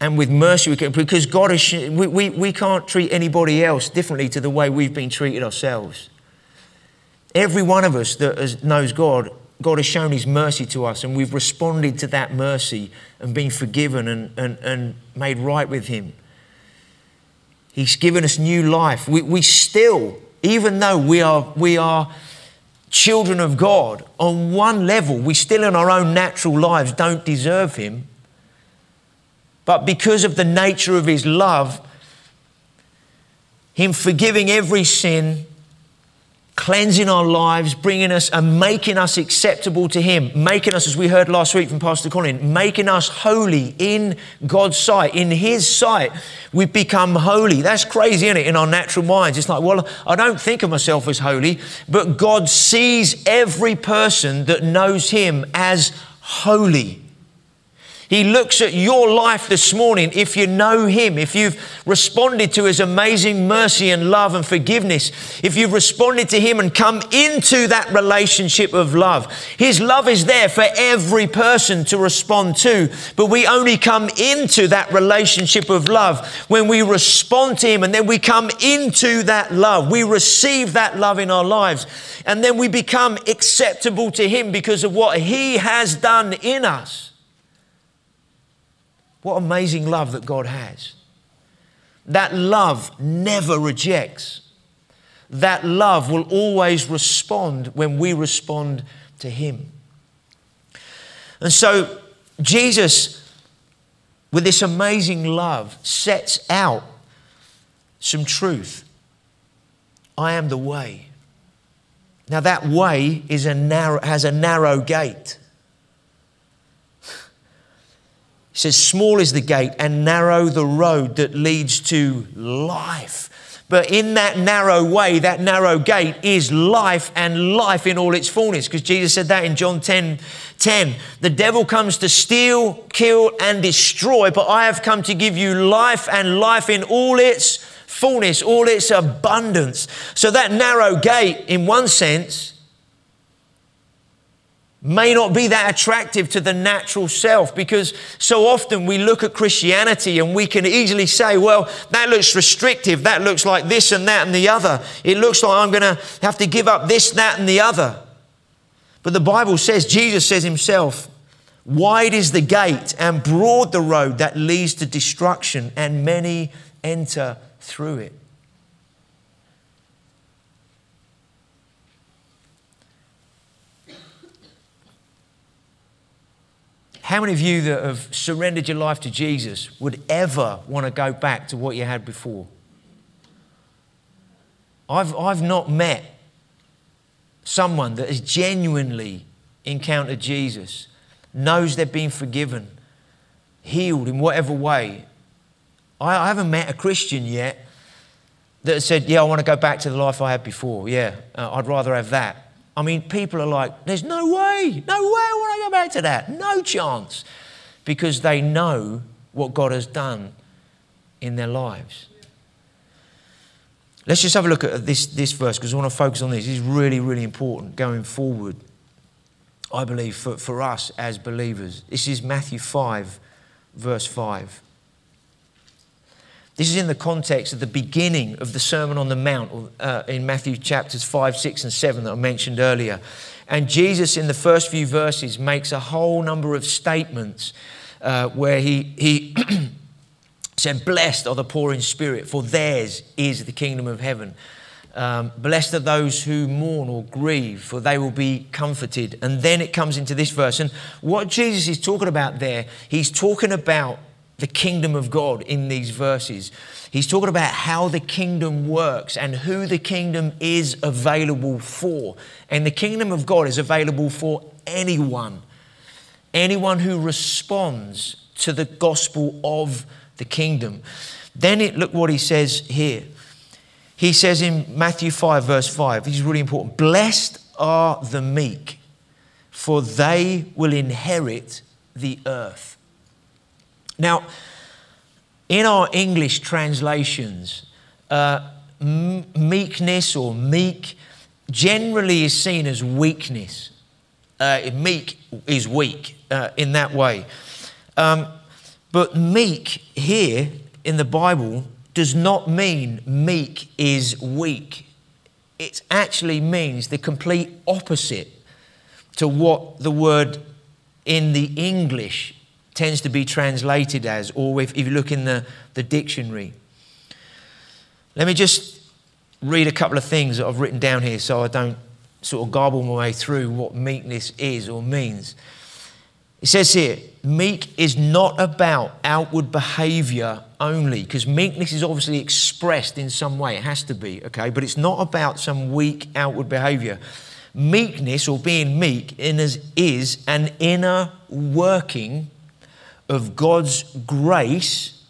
and 0.01 0.19
with 0.19 0.31
mercy, 0.31 0.71
we 0.71 0.77
can, 0.77 0.91
because 0.91 1.27
God 1.27 1.53
is, 1.53 1.73
we, 1.73 2.07
we, 2.07 2.31
we 2.31 2.53
can't 2.53 2.89
treat 2.89 3.13
anybody 3.13 3.65
else 3.65 3.89
differently 3.89 4.29
to 4.31 4.41
the 4.41 4.51
way 4.51 4.69
we've 4.69 4.95
been 4.95 5.11
treated 5.11 5.43
ourselves. 5.43 6.11
Every 7.35 7.63
one 7.63 7.85
of 7.85 7.95
us 7.95 8.17
that 8.17 8.37
has, 8.37 8.65
knows 8.65 8.93
God, 8.93 9.31
God 9.61 9.79
has 9.79 9.87
shown 9.87 10.11
His 10.11 10.27
mercy 10.27 10.67
to 10.67 10.85
us, 10.85 11.05
and 11.05 11.17
we've 11.17 11.33
responded 11.33 11.99
to 12.01 12.09
that 12.09 12.35
mercy 12.35 12.91
and 13.21 13.33
been 13.33 13.51
forgiven 13.51 14.09
and, 14.09 14.37
and, 14.37 14.59
and 14.59 14.95
made 15.15 15.39
right 15.39 15.69
with 15.69 15.87
Him. 15.87 16.15
He's 17.73 17.95
given 17.95 18.25
us 18.25 18.39
new 18.39 18.69
life. 18.69 19.09
We, 19.09 19.23
we 19.23 19.41
still, 19.41 20.19
even 20.43 20.81
though 20.81 20.99
we 20.99 21.23
are, 21.23 21.53
we 21.57 21.79
are 21.79 22.13
children 22.93 23.41
of 23.41 23.57
God, 23.57 24.05
on 24.19 24.53
one 24.53 24.87
level, 24.87 25.19
we 25.19 25.35
still 25.35 25.65
in 25.65 25.75
our 25.75 25.91
own 25.91 26.15
natural 26.15 26.57
lives 26.57 26.93
don't 26.93 27.25
deserve 27.25 27.75
Him. 27.75 28.07
But 29.65 29.85
because 29.85 30.23
of 30.23 30.37
the 30.37 30.45
nature 30.45 30.97
of 30.97 31.07
His 31.07 31.27
love, 31.27 31.85
Him 33.73 33.93
forgiving 33.93 34.51
every 34.51 34.85
sin, 34.85 35.47
cleansing 36.55 37.09
our 37.09 37.25
lives, 37.25 37.75
bringing 37.75 38.13
us 38.13 38.29
and 38.31 38.61
making 38.61 38.99
us 38.99 39.17
acceptable 39.17 39.89
to 39.89 40.01
Him, 40.01 40.31
making 40.35 40.75
us, 40.75 40.87
as 40.87 40.97
we 40.97 41.09
heard 41.09 41.29
last 41.29 41.55
week 41.55 41.69
from 41.69 41.81
Pastor 41.81 42.11
Colin, 42.11 42.53
making 42.53 42.89
us 42.89 43.09
holy 43.09 43.75
in 43.79 44.17
God's 44.47 44.77
sight, 44.77 45.15
in 45.15 45.31
His 45.31 45.67
sight. 45.67 46.13
We've 46.53 46.73
become 46.73 47.15
holy. 47.15 47.63
That's 47.63 47.85
crazy, 47.85 48.27
isn't 48.27 48.37
it? 48.37 48.47
In 48.47 48.57
our 48.57 48.67
natural 48.67 49.05
minds, 49.05 49.39
it's 49.39 49.49
like, 49.49 49.63
well, 49.63 49.89
I 50.07 50.15
don't 50.15 50.41
think 50.41 50.63
of 50.63 50.71
myself 50.71 51.09
as 51.09 51.19
holy, 51.19 51.59
but 51.89 52.17
God 52.17 52.49
sees 52.49 53.23
every 53.27 53.75
person 53.75 54.45
that 54.45 54.63
knows 54.63 55.11
Him 55.11 55.47
as 55.55 55.93
holy. 56.21 57.02
He 58.13 58.25
looks 58.25 58.61
at 58.61 58.75
your 58.75 59.11
life 59.11 59.49
this 59.49 59.73
morning. 59.73 60.11
If 60.13 60.37
you 60.37 60.47
know 60.47 60.85
Him, 60.85 61.17
if 61.17 61.35
you've 61.35 61.59
responded 61.87 62.53
to 62.53 62.65
His 62.65 62.79
amazing 62.79 63.49
mercy 63.49 63.89
and 63.89 64.11
love 64.11 64.35
and 64.35 64.45
forgiveness, 64.45 65.41
if 65.43 65.57
you've 65.57 65.73
responded 65.73 66.29
to 66.29 66.39
Him 66.39 66.61
and 66.61 66.75
come 66.75 67.01
into 67.11 67.69
that 67.69 67.91
relationship 67.91 68.75
of 68.75 68.95
love, 68.95 69.35
His 69.57 69.81
love 69.81 70.09
is 70.09 70.27
there 70.27 70.51
for 70.51 70.67
every 70.77 71.27
person 71.27 71.87
to 71.87 71.97
respond 71.97 72.57
to. 72.57 72.93
But 73.17 73.31
we 73.31 73.47
only 73.47 73.79
come 73.79 74.11
into 74.19 74.69
that 74.69 74.93
relationship 74.93 75.71
of 75.71 75.89
love 75.89 76.27
when 76.49 76.69
we 76.69 76.83
respond 76.83 77.61
to 77.61 77.67
Him 77.67 77.83
and 77.83 77.95
then 77.95 78.07
we 78.07 78.19
come 78.19 78.51
into 78.63 79.23
that 79.23 79.55
love. 79.55 79.91
We 79.91 80.03
receive 80.03 80.75
that 80.75 80.99
love 80.99 81.19
in 81.19 81.31
our 81.31 81.45
lives 81.45 81.87
and 82.27 82.45
then 82.45 82.59
we 82.59 82.69
become 82.69 83.17
acceptable 83.27 84.11
to 84.11 84.29
Him 84.29 84.53
because 84.53 84.85
of 84.85 84.95
what 84.95 85.19
He 85.19 85.57
has 85.57 85.97
done 85.97 86.35
in 86.35 86.67
us. 86.67 87.12
What 89.23 89.37
amazing 89.37 89.89
love 89.89 90.13
that 90.13 90.27
God 90.27 90.47
has. 90.47 90.95
That 92.05 92.35
love 92.35 92.99
never 93.01 93.59
rejects. 93.59 94.41
That 95.31 95.65
love 95.65 96.11
will 96.11 96.25
always 96.25 96.89
respond 96.91 97.69
when 97.69 97.99
we 97.99 98.13
respond 98.13 98.85
to 99.21 99.31
Him. 99.31 99.71
And 101.41 101.53
so, 101.53 102.01
Jesus, 102.41 103.33
with 104.33 104.45
this 104.45 104.63
amazing 104.63 105.25
love, 105.25 105.79
sets 105.83 106.39
out 106.51 106.83
some 108.01 108.25
truth. 108.25 108.85
I 110.19 110.33
am 110.33 110.49
the 110.49 110.59
way. 110.59 111.07
Now, 112.29 112.41
that 112.41 112.67
way 112.67 113.23
is 113.29 113.47
a 113.47 113.55
narrow, 113.55 114.01
has 114.03 114.25
a 114.25 114.33
narrow 114.33 114.81
gate. 114.81 115.39
He 118.53 118.59
says, 118.59 118.77
Small 118.77 119.19
is 119.19 119.33
the 119.33 119.41
gate 119.41 119.73
and 119.79 120.05
narrow 120.05 120.47
the 120.47 120.67
road 120.67 121.17
that 121.17 121.35
leads 121.35 121.81
to 121.89 122.27
life. 122.35 123.29
But 123.69 123.91
in 123.91 124.15
that 124.15 124.37
narrow 124.39 124.85
way, 124.85 125.19
that 125.21 125.41
narrow 125.41 125.79
gate 125.79 126.17
is 126.23 126.53
life 126.53 127.11
and 127.17 127.55
life 127.57 127.87
in 127.87 127.97
all 127.97 128.15
its 128.15 128.29
fullness. 128.29 128.69
Because 128.69 128.83
Jesus 128.83 129.15
said 129.15 129.29
that 129.29 129.47
in 129.47 129.57
John 129.57 129.81
10 129.81 130.19
10. 130.59 130.95
The 131.21 131.31
devil 131.31 131.65
comes 131.65 131.97
to 131.99 132.09
steal, 132.09 132.75
kill, 132.93 133.33
and 133.41 133.63
destroy, 133.63 134.31
but 134.31 134.47
I 134.47 134.67
have 134.67 134.83
come 134.83 135.03
to 135.05 135.15
give 135.15 135.37
you 135.37 135.55
life 135.55 136.09
and 136.09 136.39
life 136.39 136.69
in 136.69 136.83
all 136.83 137.19
its 137.19 137.57
fullness, 137.87 138.43
all 138.43 138.69
its 138.69 138.91
abundance. 138.91 139.89
So 140.15 140.31
that 140.31 140.53
narrow 140.53 140.97
gate, 140.97 141.47
in 141.49 141.67
one 141.67 141.89
sense, 141.89 142.52
may 144.85 145.15
not 145.15 145.33
be 145.33 145.47
that 145.47 145.71
attractive 145.71 146.29
to 146.29 146.41
the 146.41 146.53
natural 146.53 147.07
self 147.07 147.55
because 147.55 147.95
so 148.19 148.49
often 148.49 148.85
we 148.85 148.99
look 148.99 149.23
at 149.23 149.33
Christianity 149.33 150.19
and 150.19 150.35
we 150.35 150.47
can 150.47 150.67
easily 150.67 151.07
say, 151.07 151.39
well, 151.39 151.71
that 151.91 152.09
looks 152.09 152.35
restrictive. 152.35 153.05
That 153.05 153.23
looks 153.23 153.47
like 153.47 153.69
this 153.69 153.93
and 153.93 154.09
that 154.09 154.27
and 154.27 154.35
the 154.35 154.49
other. 154.49 154.85
It 155.05 155.19
looks 155.19 155.43
like 155.45 155.53
I'm 155.53 155.71
going 155.71 155.83
to 155.83 156.03
have 156.23 156.37
to 156.39 156.49
give 156.49 156.67
up 156.67 156.89
this, 156.89 157.13
that, 157.13 157.39
and 157.39 157.49
the 157.49 157.61
other. 157.61 158.03
But 159.05 159.13
the 159.13 159.21
Bible 159.21 159.57
says, 159.57 159.87
Jesus 159.87 160.27
says 160.27 160.43
himself, 160.43 161.09
wide 161.65 162.13
is 162.13 162.33
the 162.33 162.41
gate 162.41 162.97
and 162.99 163.23
broad 163.23 163.71
the 163.71 163.81
road 163.81 164.19
that 164.19 164.37
leads 164.37 164.75
to 164.75 164.87
destruction, 164.87 165.73
and 165.77 166.05
many 166.05 166.51
enter 166.83 167.37
through 167.61 167.99
it. 167.99 168.13
How 177.03 177.21
many 177.21 177.33
of 177.33 177.41
you 177.41 177.63
that 177.63 177.83
have 177.83 178.15
surrendered 178.15 178.69
your 178.69 178.77
life 178.77 179.01
to 179.01 179.11
Jesus 179.11 179.79
would 179.81 180.01
ever 180.09 180.61
want 180.69 180.87
to 180.87 180.93
go 180.93 181.13
back 181.13 181.49
to 181.49 181.57
what 181.57 181.75
you 181.77 181.85
had 181.85 182.05
before? 182.05 182.47
I've, 184.89 185.15
I've 185.17 185.43
not 185.43 185.71
met 185.71 186.05
someone 187.45 187.97
that 187.97 188.09
has 188.09 188.21
genuinely 188.21 189.25
encountered 189.65 190.21
Jesus, 190.21 190.87
knows 191.35 191.75
they've 191.75 191.91
been 191.91 192.11
forgiven, 192.11 192.69
healed 193.63 194.07
in 194.07 194.21
whatever 194.21 194.53
way. 194.53 195.05
I, 196.01 196.17
I 196.17 196.29
haven't 196.29 196.51
met 196.51 196.71
a 196.71 196.75
Christian 196.75 197.25
yet 197.25 197.67
that 198.63 198.81
said, 198.83 199.05
Yeah, 199.05 199.21
I 199.21 199.25
want 199.25 199.41
to 199.41 199.45
go 199.45 199.57
back 199.57 199.81
to 199.81 199.91
the 199.91 199.97
life 199.97 200.21
I 200.21 200.31
had 200.31 200.45
before. 200.45 200.89
Yeah, 200.89 201.17
uh, 201.35 201.53
I'd 201.53 201.67
rather 201.67 201.95
have 201.95 202.11
that. 202.11 202.42
I 202.77 202.83
mean, 202.83 203.03
people 203.03 203.41
are 203.43 203.47
like, 203.47 203.85
there's 203.85 204.03
no 204.03 204.27
way, 204.27 204.83
no 204.87 204.95
way 204.95 205.21
I 205.21 205.37
want 205.39 205.55
to 205.57 205.67
go 205.67 205.71
back 205.71 205.93
to 205.93 206.03
that. 206.03 206.31
No 206.31 206.63
chance. 206.63 207.25
Because 207.85 208.21
they 208.21 208.41
know 208.41 209.03
what 209.33 209.53
God 209.53 209.73
has 209.73 209.87
done 209.87 210.33
in 211.21 211.37
their 211.37 211.47
lives. 211.47 212.09
Let's 214.07 214.23
just 214.23 214.35
have 214.35 214.47
a 214.47 214.49
look 214.49 214.65
at 214.65 214.85
this, 214.85 215.07
this 215.07 215.33
verse 215.33 215.59
because 215.59 215.73
I 215.73 215.77
want 215.77 215.91
to 215.91 215.97
focus 215.97 216.23
on 216.23 216.31
this. 216.31 216.49
It's 216.49 216.59
really, 216.61 216.99
really 216.99 217.23
important 217.23 217.77
going 217.77 218.03
forward, 218.03 218.57
I 219.73 219.85
believe, 219.85 220.17
for, 220.17 220.37
for 220.37 220.61
us 220.61 220.91
as 220.99 221.19
believers. 221.19 221.83
This 221.89 222.09
is 222.09 222.21
Matthew 222.23 222.59
5, 222.59 223.21
verse 223.75 224.07
5. 224.07 224.61
This 226.57 226.69
is 226.69 226.77
in 226.77 226.87
the 226.87 226.95
context 226.95 227.55
of 227.55 227.61
the 227.61 227.67
beginning 227.67 228.37
of 228.37 228.53
the 228.53 228.61
Sermon 228.61 228.99
on 228.99 229.09
the 229.09 229.17
Mount 229.17 229.73
uh, 229.81 230.03
in 230.07 230.27
Matthew 230.27 230.59
chapters 230.59 231.03
5, 231.03 231.35
6, 231.35 231.65
and 231.65 231.73
7 231.73 232.05
that 232.05 232.13
I 232.13 232.15
mentioned 232.15 232.61
earlier. 232.61 233.01
And 233.49 233.71
Jesus, 233.71 234.19
in 234.19 234.27
the 234.27 234.35
first 234.35 234.71
few 234.71 234.87
verses, 234.87 235.39
makes 235.39 235.73
a 235.73 235.81
whole 235.81 236.23
number 236.23 236.55
of 236.55 236.67
statements 236.67 237.55
uh, 238.03 238.29
where 238.29 238.61
he, 238.61 238.93
he 238.99 239.35
said, 240.59 240.85
Blessed 240.85 241.27
are 241.27 241.35
the 241.35 241.43
poor 241.43 241.73
in 241.73 241.81
spirit, 241.81 242.29
for 242.29 242.43
theirs 242.43 243.03
is 243.17 243.47
the 243.47 243.53
kingdom 243.53 243.87
of 243.87 244.01
heaven. 244.01 244.35
Um, 244.95 245.33
blessed 245.39 245.73
are 245.73 245.79
those 245.79 246.25
who 246.25 246.49
mourn 246.49 246.91
or 246.91 247.03
grieve, 247.05 247.63
for 247.63 247.81
they 247.81 247.97
will 247.97 248.11
be 248.11 248.47
comforted. 248.53 249.19
And 249.23 249.41
then 249.41 249.63
it 249.63 249.73
comes 249.73 249.97
into 249.97 250.15
this 250.15 250.29
verse. 250.29 250.61
And 250.61 250.71
what 251.01 251.29
Jesus 251.29 251.67
is 251.67 251.81
talking 251.81 252.09
about 252.09 252.41
there, 252.41 252.67
he's 252.91 253.11
talking 253.11 253.53
about 253.53 253.99
the 254.43 254.49
kingdom 254.49 254.97
of 254.97 255.09
God 255.09 255.43
in 255.43 255.69
these 255.69 255.91
verses. 255.91 256.51
He's 256.91 257.07
talking 257.07 257.29
about 257.29 257.53
how 257.53 257.87
the 257.87 258.01
kingdom 258.01 258.67
works 258.67 259.17
and 259.17 259.37
who 259.37 259.67
the 259.67 259.79
kingdom 259.79 260.33
is 260.41 260.77
available 260.83 261.61
for. 261.61 262.17
And 262.51 262.67
the 262.67 262.73
kingdom 262.73 263.13
of 263.13 263.25
God 263.25 263.47
is 263.47 263.57
available 263.57 264.11
for 264.11 264.51
anyone, 264.67 265.43
anyone 266.35 266.81
who 266.81 267.01
responds 267.01 268.17
to 268.39 268.53
the 268.53 268.65
gospel 268.65 269.41
of 269.45 269.87
the 270.17 270.25
kingdom. 270.25 270.83
Then 271.37 271.61
it, 271.61 271.77
look 271.77 271.95
what 271.95 272.11
he 272.11 272.19
says 272.19 272.67
here. 272.67 273.05
He 273.95 274.13
says 274.13 274.43
in 274.43 274.67
Matthew 274.77 275.13
5, 275.13 275.45
verse 275.45 275.73
5, 275.73 276.03
this 276.03 276.17
is 276.17 276.23
really 276.23 276.41
important 276.41 276.77
Blessed 276.77 277.39
are 277.61 278.05
the 278.05 278.21
meek, 278.21 278.81
for 279.53 279.83
they 279.83 280.47
will 280.57 280.73
inherit 280.73 281.63
the 281.95 282.19
earth. 282.27 282.77
Now, 284.03 284.27
in 285.49 285.65
our 285.65 285.89
English 285.93 286.41
translations, 286.41 287.67
uh, 288.11 288.51
meekness 288.81 290.17
or 290.17 290.35
meek 290.35 290.97
generally 291.53 292.25
is 292.25 292.35
seen 292.35 292.67
as 292.67 292.83
weakness. 292.83 293.71
Uh, 294.41 294.71
meek 294.75 295.21
is 295.47 295.69
weak 295.69 296.17
uh, 296.33 296.49
in 296.57 296.73
that 296.73 296.93
way. 296.93 297.27
Um, 297.97 298.27
but 298.91 299.15
meek 299.17 299.69
here 299.95 300.51
in 300.83 300.97
the 300.97 301.05
Bible 301.05 301.63
does 301.95 302.13
not 302.13 302.51
mean 302.51 303.03
meek 303.07 303.69
is 303.79 304.21
weak. 304.21 304.85
It 305.61 305.81
actually 305.93 306.41
means 306.41 306.89
the 306.89 306.99
complete 306.99 307.51
opposite 307.69 308.33
to 309.15 309.29
what 309.29 309.79
the 309.79 309.93
word 309.93 310.39
in 311.05 311.35
the 311.35 311.53
English 311.55 312.35
tends 312.83 313.01
to 313.03 313.09
be 313.09 313.25
translated 313.25 314.05
as, 314.07 314.33
or 314.35 314.61
if, 314.61 314.73
if 314.77 314.89
you 314.89 314.91
look 314.93 315.13
in 315.13 315.25
the, 315.25 315.47
the 315.75 315.85
dictionary. 315.85 316.53
Let 318.17 318.27
me 318.27 318.35
just 318.35 318.81
read 319.41 319.69
a 319.69 319.71
couple 319.71 319.97
of 319.97 320.03
things 320.03 320.39
that 320.39 320.49
I've 320.49 320.59
written 320.59 320.81
down 320.81 321.03
here 321.03 321.21
so 321.21 321.45
I 321.45 321.47
don't 321.47 321.77
sort 322.23 322.45
of 322.45 322.51
garble 322.51 322.83
my 322.83 322.95
way 322.95 323.13
through 323.13 323.51
what 323.51 323.77
meekness 323.77 324.33
is 324.37 324.69
or 324.69 324.83
means. 324.83 325.37
It 326.41 326.49
says 326.49 326.73
here, 326.73 326.99
meek 327.23 327.79
is 327.79 327.97
not 327.97 328.41
about 328.41 328.99
outward 329.05 329.53
behavior 329.53 330.43
only, 330.59 331.05
because 331.05 331.25
meekness 331.25 331.73
is 331.73 331.85
obviously 331.85 332.19
expressed 332.19 332.99
in 332.99 333.11
some 333.11 333.39
way. 333.39 333.59
It 333.59 333.63
has 333.63 333.85
to 333.85 333.95
be, 333.95 334.25
okay? 334.25 334.51
But 334.51 334.65
it's 334.65 334.77
not 334.77 335.01
about 335.01 335.39
some 335.39 335.71
weak 335.73 336.09
outward 336.17 336.49
behavior. 336.49 336.99
Meekness 337.55 338.27
or 338.27 338.41
being 338.41 338.81
meek 338.81 339.15
is 339.21 340.25
an 340.27 340.51
inner 340.59 341.13
working 341.29 342.29
of 343.13 343.37
God's 343.37 343.83
grace 344.07 345.05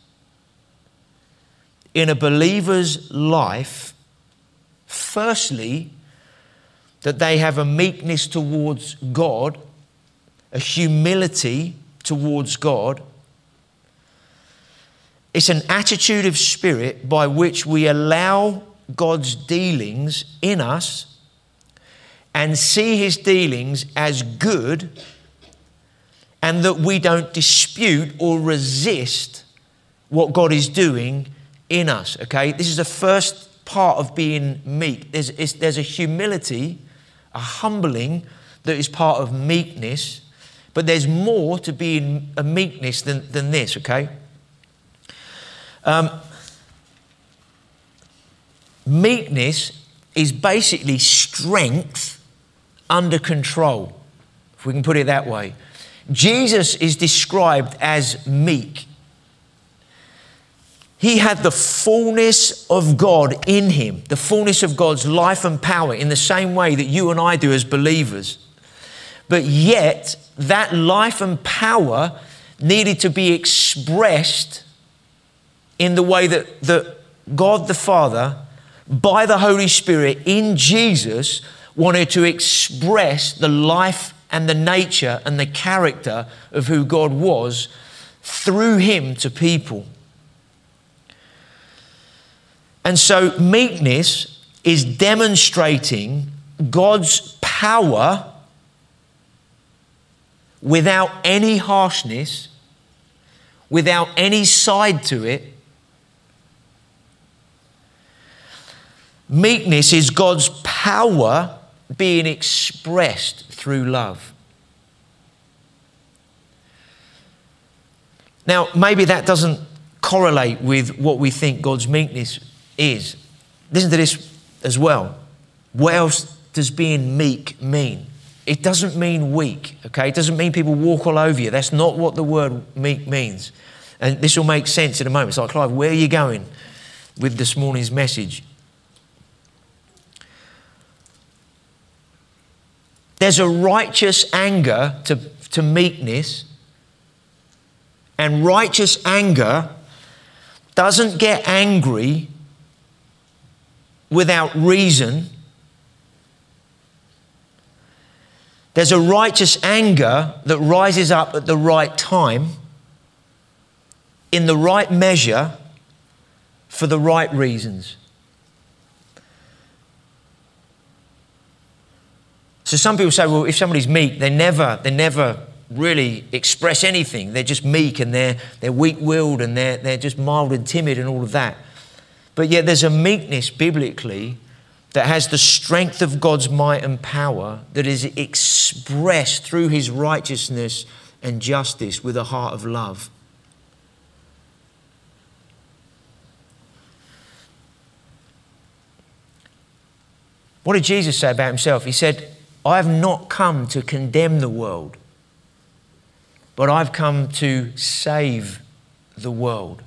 in 1.94 2.08
a 2.08 2.16
believer's 2.16 3.10
life, 3.12 3.94
firstly, 4.86 5.90
that 7.02 7.20
they 7.20 7.38
have 7.38 7.58
a 7.58 7.64
meekness 7.64 8.26
towards 8.26 8.96
God, 8.96 9.56
a 10.50 10.58
humility 10.58 11.76
towards 12.02 12.56
God. 12.56 13.00
It's 15.32 15.48
an 15.48 15.62
attitude 15.68 16.26
of 16.26 16.36
spirit 16.36 17.08
by 17.08 17.28
which 17.28 17.64
we 17.64 17.86
allow 17.86 18.64
God's 18.96 19.36
dealings 19.36 20.24
in 20.42 20.60
us 20.60 21.18
and 22.34 22.58
see 22.58 22.96
his 22.96 23.16
dealings 23.16 23.86
as 23.94 24.22
good 24.22 24.90
and 26.42 26.64
that 26.64 26.74
we 26.74 26.98
don't 26.98 27.32
dispute 27.32 28.12
or 28.18 28.40
resist 28.40 29.44
what 30.08 30.32
God 30.32 30.52
is 30.52 30.68
doing 30.68 31.28
in 31.68 31.88
us. 31.88 32.20
Okay, 32.20 32.52
this 32.52 32.68
is 32.68 32.76
the 32.76 32.84
first 32.84 33.64
part 33.64 33.98
of 33.98 34.14
being 34.14 34.60
meek. 34.64 35.12
There's, 35.12 35.30
there's 35.54 35.78
a 35.78 35.82
humility, 35.82 36.78
a 37.32 37.38
humbling 37.38 38.26
that 38.64 38.76
is 38.76 38.88
part 38.88 39.20
of 39.20 39.32
meekness, 39.32 40.20
but 40.74 40.86
there's 40.86 41.06
more 41.06 41.58
to 41.60 41.72
being 41.72 42.30
a 42.36 42.42
meekness 42.42 43.02
than, 43.02 43.30
than 43.30 43.50
this, 43.52 43.76
okay? 43.76 44.08
Um, 45.84 46.10
meekness 48.86 49.72
is 50.14 50.32
basically 50.32 50.98
strength 50.98 52.22
under 52.90 53.18
control, 53.18 54.00
if 54.58 54.66
we 54.66 54.72
can 54.72 54.82
put 54.82 54.96
it 54.96 55.06
that 55.06 55.26
way. 55.26 55.54
Jesus 56.10 56.74
is 56.76 56.96
described 56.96 57.76
as 57.80 58.26
meek. 58.26 58.86
He 60.98 61.18
had 61.18 61.38
the 61.38 61.50
fullness 61.50 62.64
of 62.70 62.96
God 62.96 63.48
in 63.48 63.70
him, 63.70 64.04
the 64.08 64.16
fullness 64.16 64.62
of 64.62 64.76
God's 64.76 65.04
life 65.04 65.44
and 65.44 65.60
power 65.60 65.94
in 65.94 66.08
the 66.08 66.16
same 66.16 66.54
way 66.54 66.74
that 66.76 66.84
you 66.84 67.10
and 67.10 67.18
I 67.18 67.36
do 67.36 67.52
as 67.52 67.64
believers. 67.64 68.38
But 69.28 69.44
yet, 69.44 70.16
that 70.38 70.72
life 70.72 71.20
and 71.20 71.42
power 71.42 72.20
needed 72.60 73.00
to 73.00 73.10
be 73.10 73.32
expressed 73.32 74.62
in 75.78 75.96
the 75.96 76.02
way 76.02 76.28
that, 76.28 76.60
that 76.62 76.98
God 77.34 77.66
the 77.66 77.74
Father, 77.74 78.36
by 78.88 79.26
the 79.26 79.38
Holy 79.38 79.68
Spirit 79.68 80.18
in 80.24 80.56
Jesus, 80.56 81.40
wanted 81.74 82.10
to 82.10 82.22
express 82.22 83.32
the 83.32 83.48
life 83.48 84.14
and 84.32 84.48
the 84.48 84.54
nature 84.54 85.20
and 85.24 85.38
the 85.38 85.46
character 85.46 86.26
of 86.50 86.66
who 86.66 86.84
God 86.84 87.12
was 87.12 87.68
through 88.22 88.78
him 88.78 89.14
to 89.16 89.30
people. 89.30 89.86
And 92.84 92.98
so, 92.98 93.38
meekness 93.38 94.44
is 94.64 94.84
demonstrating 94.84 96.32
God's 96.70 97.36
power 97.40 98.32
without 100.60 101.10
any 101.24 101.58
harshness, 101.58 102.48
without 103.68 104.08
any 104.16 104.44
side 104.44 105.02
to 105.04 105.24
it. 105.24 105.44
Meekness 109.28 109.92
is 109.92 110.10
God's 110.10 110.48
power 110.62 111.58
being 111.96 112.26
expressed 112.26 113.46
through 113.48 113.84
love. 113.84 114.32
Now, 118.46 118.68
maybe 118.74 119.04
that 119.04 119.26
doesn't 119.26 119.60
correlate 120.00 120.60
with 120.60 120.98
what 120.98 121.18
we 121.18 121.30
think 121.30 121.62
God's 121.62 121.86
meekness 121.86 122.40
is. 122.76 123.16
Listen 123.70 123.90
to 123.90 123.96
this 123.96 124.36
as 124.64 124.78
well. 124.78 125.16
What 125.72 125.94
else 125.94 126.36
does 126.52 126.70
being 126.70 127.16
meek 127.16 127.60
mean? 127.62 128.06
It 128.44 128.62
doesn't 128.62 128.96
mean 128.96 129.32
weak, 129.32 129.76
okay? 129.86 130.08
It 130.08 130.14
doesn't 130.14 130.36
mean 130.36 130.52
people 130.52 130.74
walk 130.74 131.06
all 131.06 131.18
over 131.18 131.40
you. 131.40 131.50
That's 131.50 131.72
not 131.72 131.96
what 131.96 132.16
the 132.16 132.24
word 132.24 132.76
meek 132.76 133.06
means. 133.06 133.52
And 134.00 134.20
this 134.20 134.36
will 134.36 134.44
make 134.44 134.66
sense 134.66 135.00
in 135.00 135.06
a 135.06 135.10
moment. 135.10 135.28
It's 135.28 135.38
like, 135.38 135.50
Clive, 135.50 135.70
where 135.70 135.90
are 135.90 135.94
you 135.94 136.08
going 136.08 136.44
with 137.20 137.36
this 137.36 137.56
morning's 137.56 137.92
message? 137.92 138.42
There's 143.22 143.38
a 143.38 143.48
righteous 143.48 144.24
anger 144.32 144.96
to, 145.04 145.14
to 145.52 145.62
meekness, 145.62 146.44
and 148.18 148.44
righteous 148.44 148.98
anger 149.06 149.68
doesn't 150.74 151.20
get 151.20 151.46
angry 151.46 152.26
without 154.10 154.52
reason 154.56 155.30
There's 158.74 158.90
a 158.90 158.98
righteous 158.98 159.62
anger 159.62 160.34
that 160.44 160.58
rises 160.58 161.12
up 161.12 161.34
at 161.36 161.46
the 161.46 161.56
right 161.56 161.96
time, 161.96 162.48
in 164.32 164.46
the 164.46 164.56
right 164.56 164.90
measure, 164.90 165.52
for 166.68 166.88
the 166.88 166.98
right 166.98 167.32
reasons. 167.32 167.96
So 172.72 172.78
some 172.78 172.96
people 172.96 173.10
say, 173.10 173.26
well, 173.26 173.44
if 173.44 173.54
somebody's 173.54 173.86
meek, 173.86 174.18
they 174.18 174.30
never, 174.30 174.80
they 174.82 174.90
never 174.90 175.46
really 175.70 176.24
express 176.32 176.84
anything. 176.84 177.34
They're 177.34 177.42
just 177.42 177.66
meek 177.66 178.00
and 178.00 178.14
they're, 178.14 178.38
they're 178.60 178.72
weak-willed 178.72 179.42
and 179.42 179.54
they're, 179.54 179.76
they're 179.76 179.98
just 179.98 180.16
mild 180.16 180.54
and 180.54 180.66
timid 180.66 180.96
and 180.96 181.06
all 181.06 181.22
of 181.22 181.32
that. 181.32 181.58
But 182.34 182.48
yet 182.48 182.64
there's 182.64 182.82
a 182.82 182.88
meekness 182.88 183.50
biblically 183.50 184.38
that 184.94 185.04
has 185.04 185.28
the 185.28 185.36
strength 185.36 186.00
of 186.00 186.18
God's 186.18 186.48
might 186.48 186.82
and 186.82 187.02
power 187.02 187.60
that 187.74 187.86
is 187.86 188.06
expressed 188.16 189.44
through 189.44 189.68
his 189.68 189.90
righteousness 189.90 190.86
and 191.22 191.42
justice 191.42 192.02
with 192.02 192.16
a 192.16 192.24
heart 192.24 192.54
of 192.54 192.64
love. 192.64 193.10
What 200.64 200.72
did 200.72 200.84
Jesus 200.84 201.18
say 201.18 201.32
about 201.32 201.48
himself? 201.48 201.84
He 201.84 201.92
said, 201.92 202.31
I 202.64 202.76
have 202.76 202.88
not 202.88 203.28
come 203.28 203.66
to 203.68 203.82
condemn 203.82 204.40
the 204.40 204.48
world, 204.48 204.96
but 206.54 206.70
I've 206.70 206.92
come 206.92 207.28
to 207.28 207.76
save 207.76 208.60
the 209.16 209.30
world. 209.30 209.82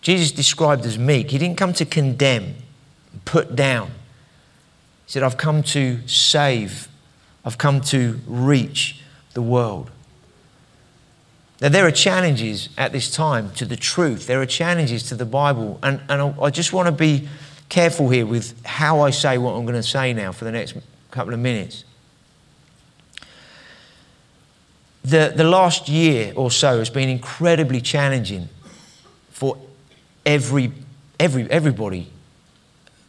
Jesus 0.00 0.32
described 0.32 0.84
as 0.86 0.98
meek. 0.98 1.30
He 1.30 1.38
didn't 1.38 1.58
come 1.58 1.72
to 1.74 1.84
condemn 1.84 2.54
put 3.24 3.54
down. 3.54 3.88
He 5.06 5.12
said, 5.12 5.22
I've 5.22 5.36
come 5.36 5.62
to 5.64 6.06
save, 6.06 6.88
I've 7.44 7.58
come 7.58 7.80
to 7.82 8.20
reach 8.26 9.00
the 9.34 9.42
world. 9.42 9.90
Now, 11.60 11.68
there 11.68 11.86
are 11.86 11.90
challenges 11.90 12.70
at 12.78 12.92
this 12.92 13.10
time 13.10 13.50
to 13.52 13.66
the 13.66 13.76
truth. 13.76 14.26
There 14.26 14.40
are 14.40 14.46
challenges 14.46 15.02
to 15.04 15.14
the 15.14 15.26
Bible. 15.26 15.78
And, 15.82 16.00
and 16.08 16.34
I 16.40 16.48
just 16.48 16.72
want 16.72 16.86
to 16.86 16.92
be 16.92 17.28
careful 17.70 18.10
here 18.10 18.26
with 18.26 18.62
how 18.66 19.00
I 19.00 19.10
say 19.10 19.38
what 19.38 19.52
I'm 19.52 19.64
going 19.64 19.74
to 19.76 19.82
say 19.82 20.12
now 20.12 20.32
for 20.32 20.44
the 20.44 20.52
next 20.52 20.74
couple 21.10 21.32
of 21.32 21.40
minutes. 21.40 21.84
The, 25.02 25.32
the 25.34 25.44
last 25.44 25.88
year 25.88 26.34
or 26.36 26.50
so 26.50 26.78
has 26.78 26.90
been 26.90 27.08
incredibly 27.08 27.80
challenging 27.80 28.50
for 29.30 29.56
every, 30.26 30.72
every, 31.18 31.50
everybody 31.50 32.10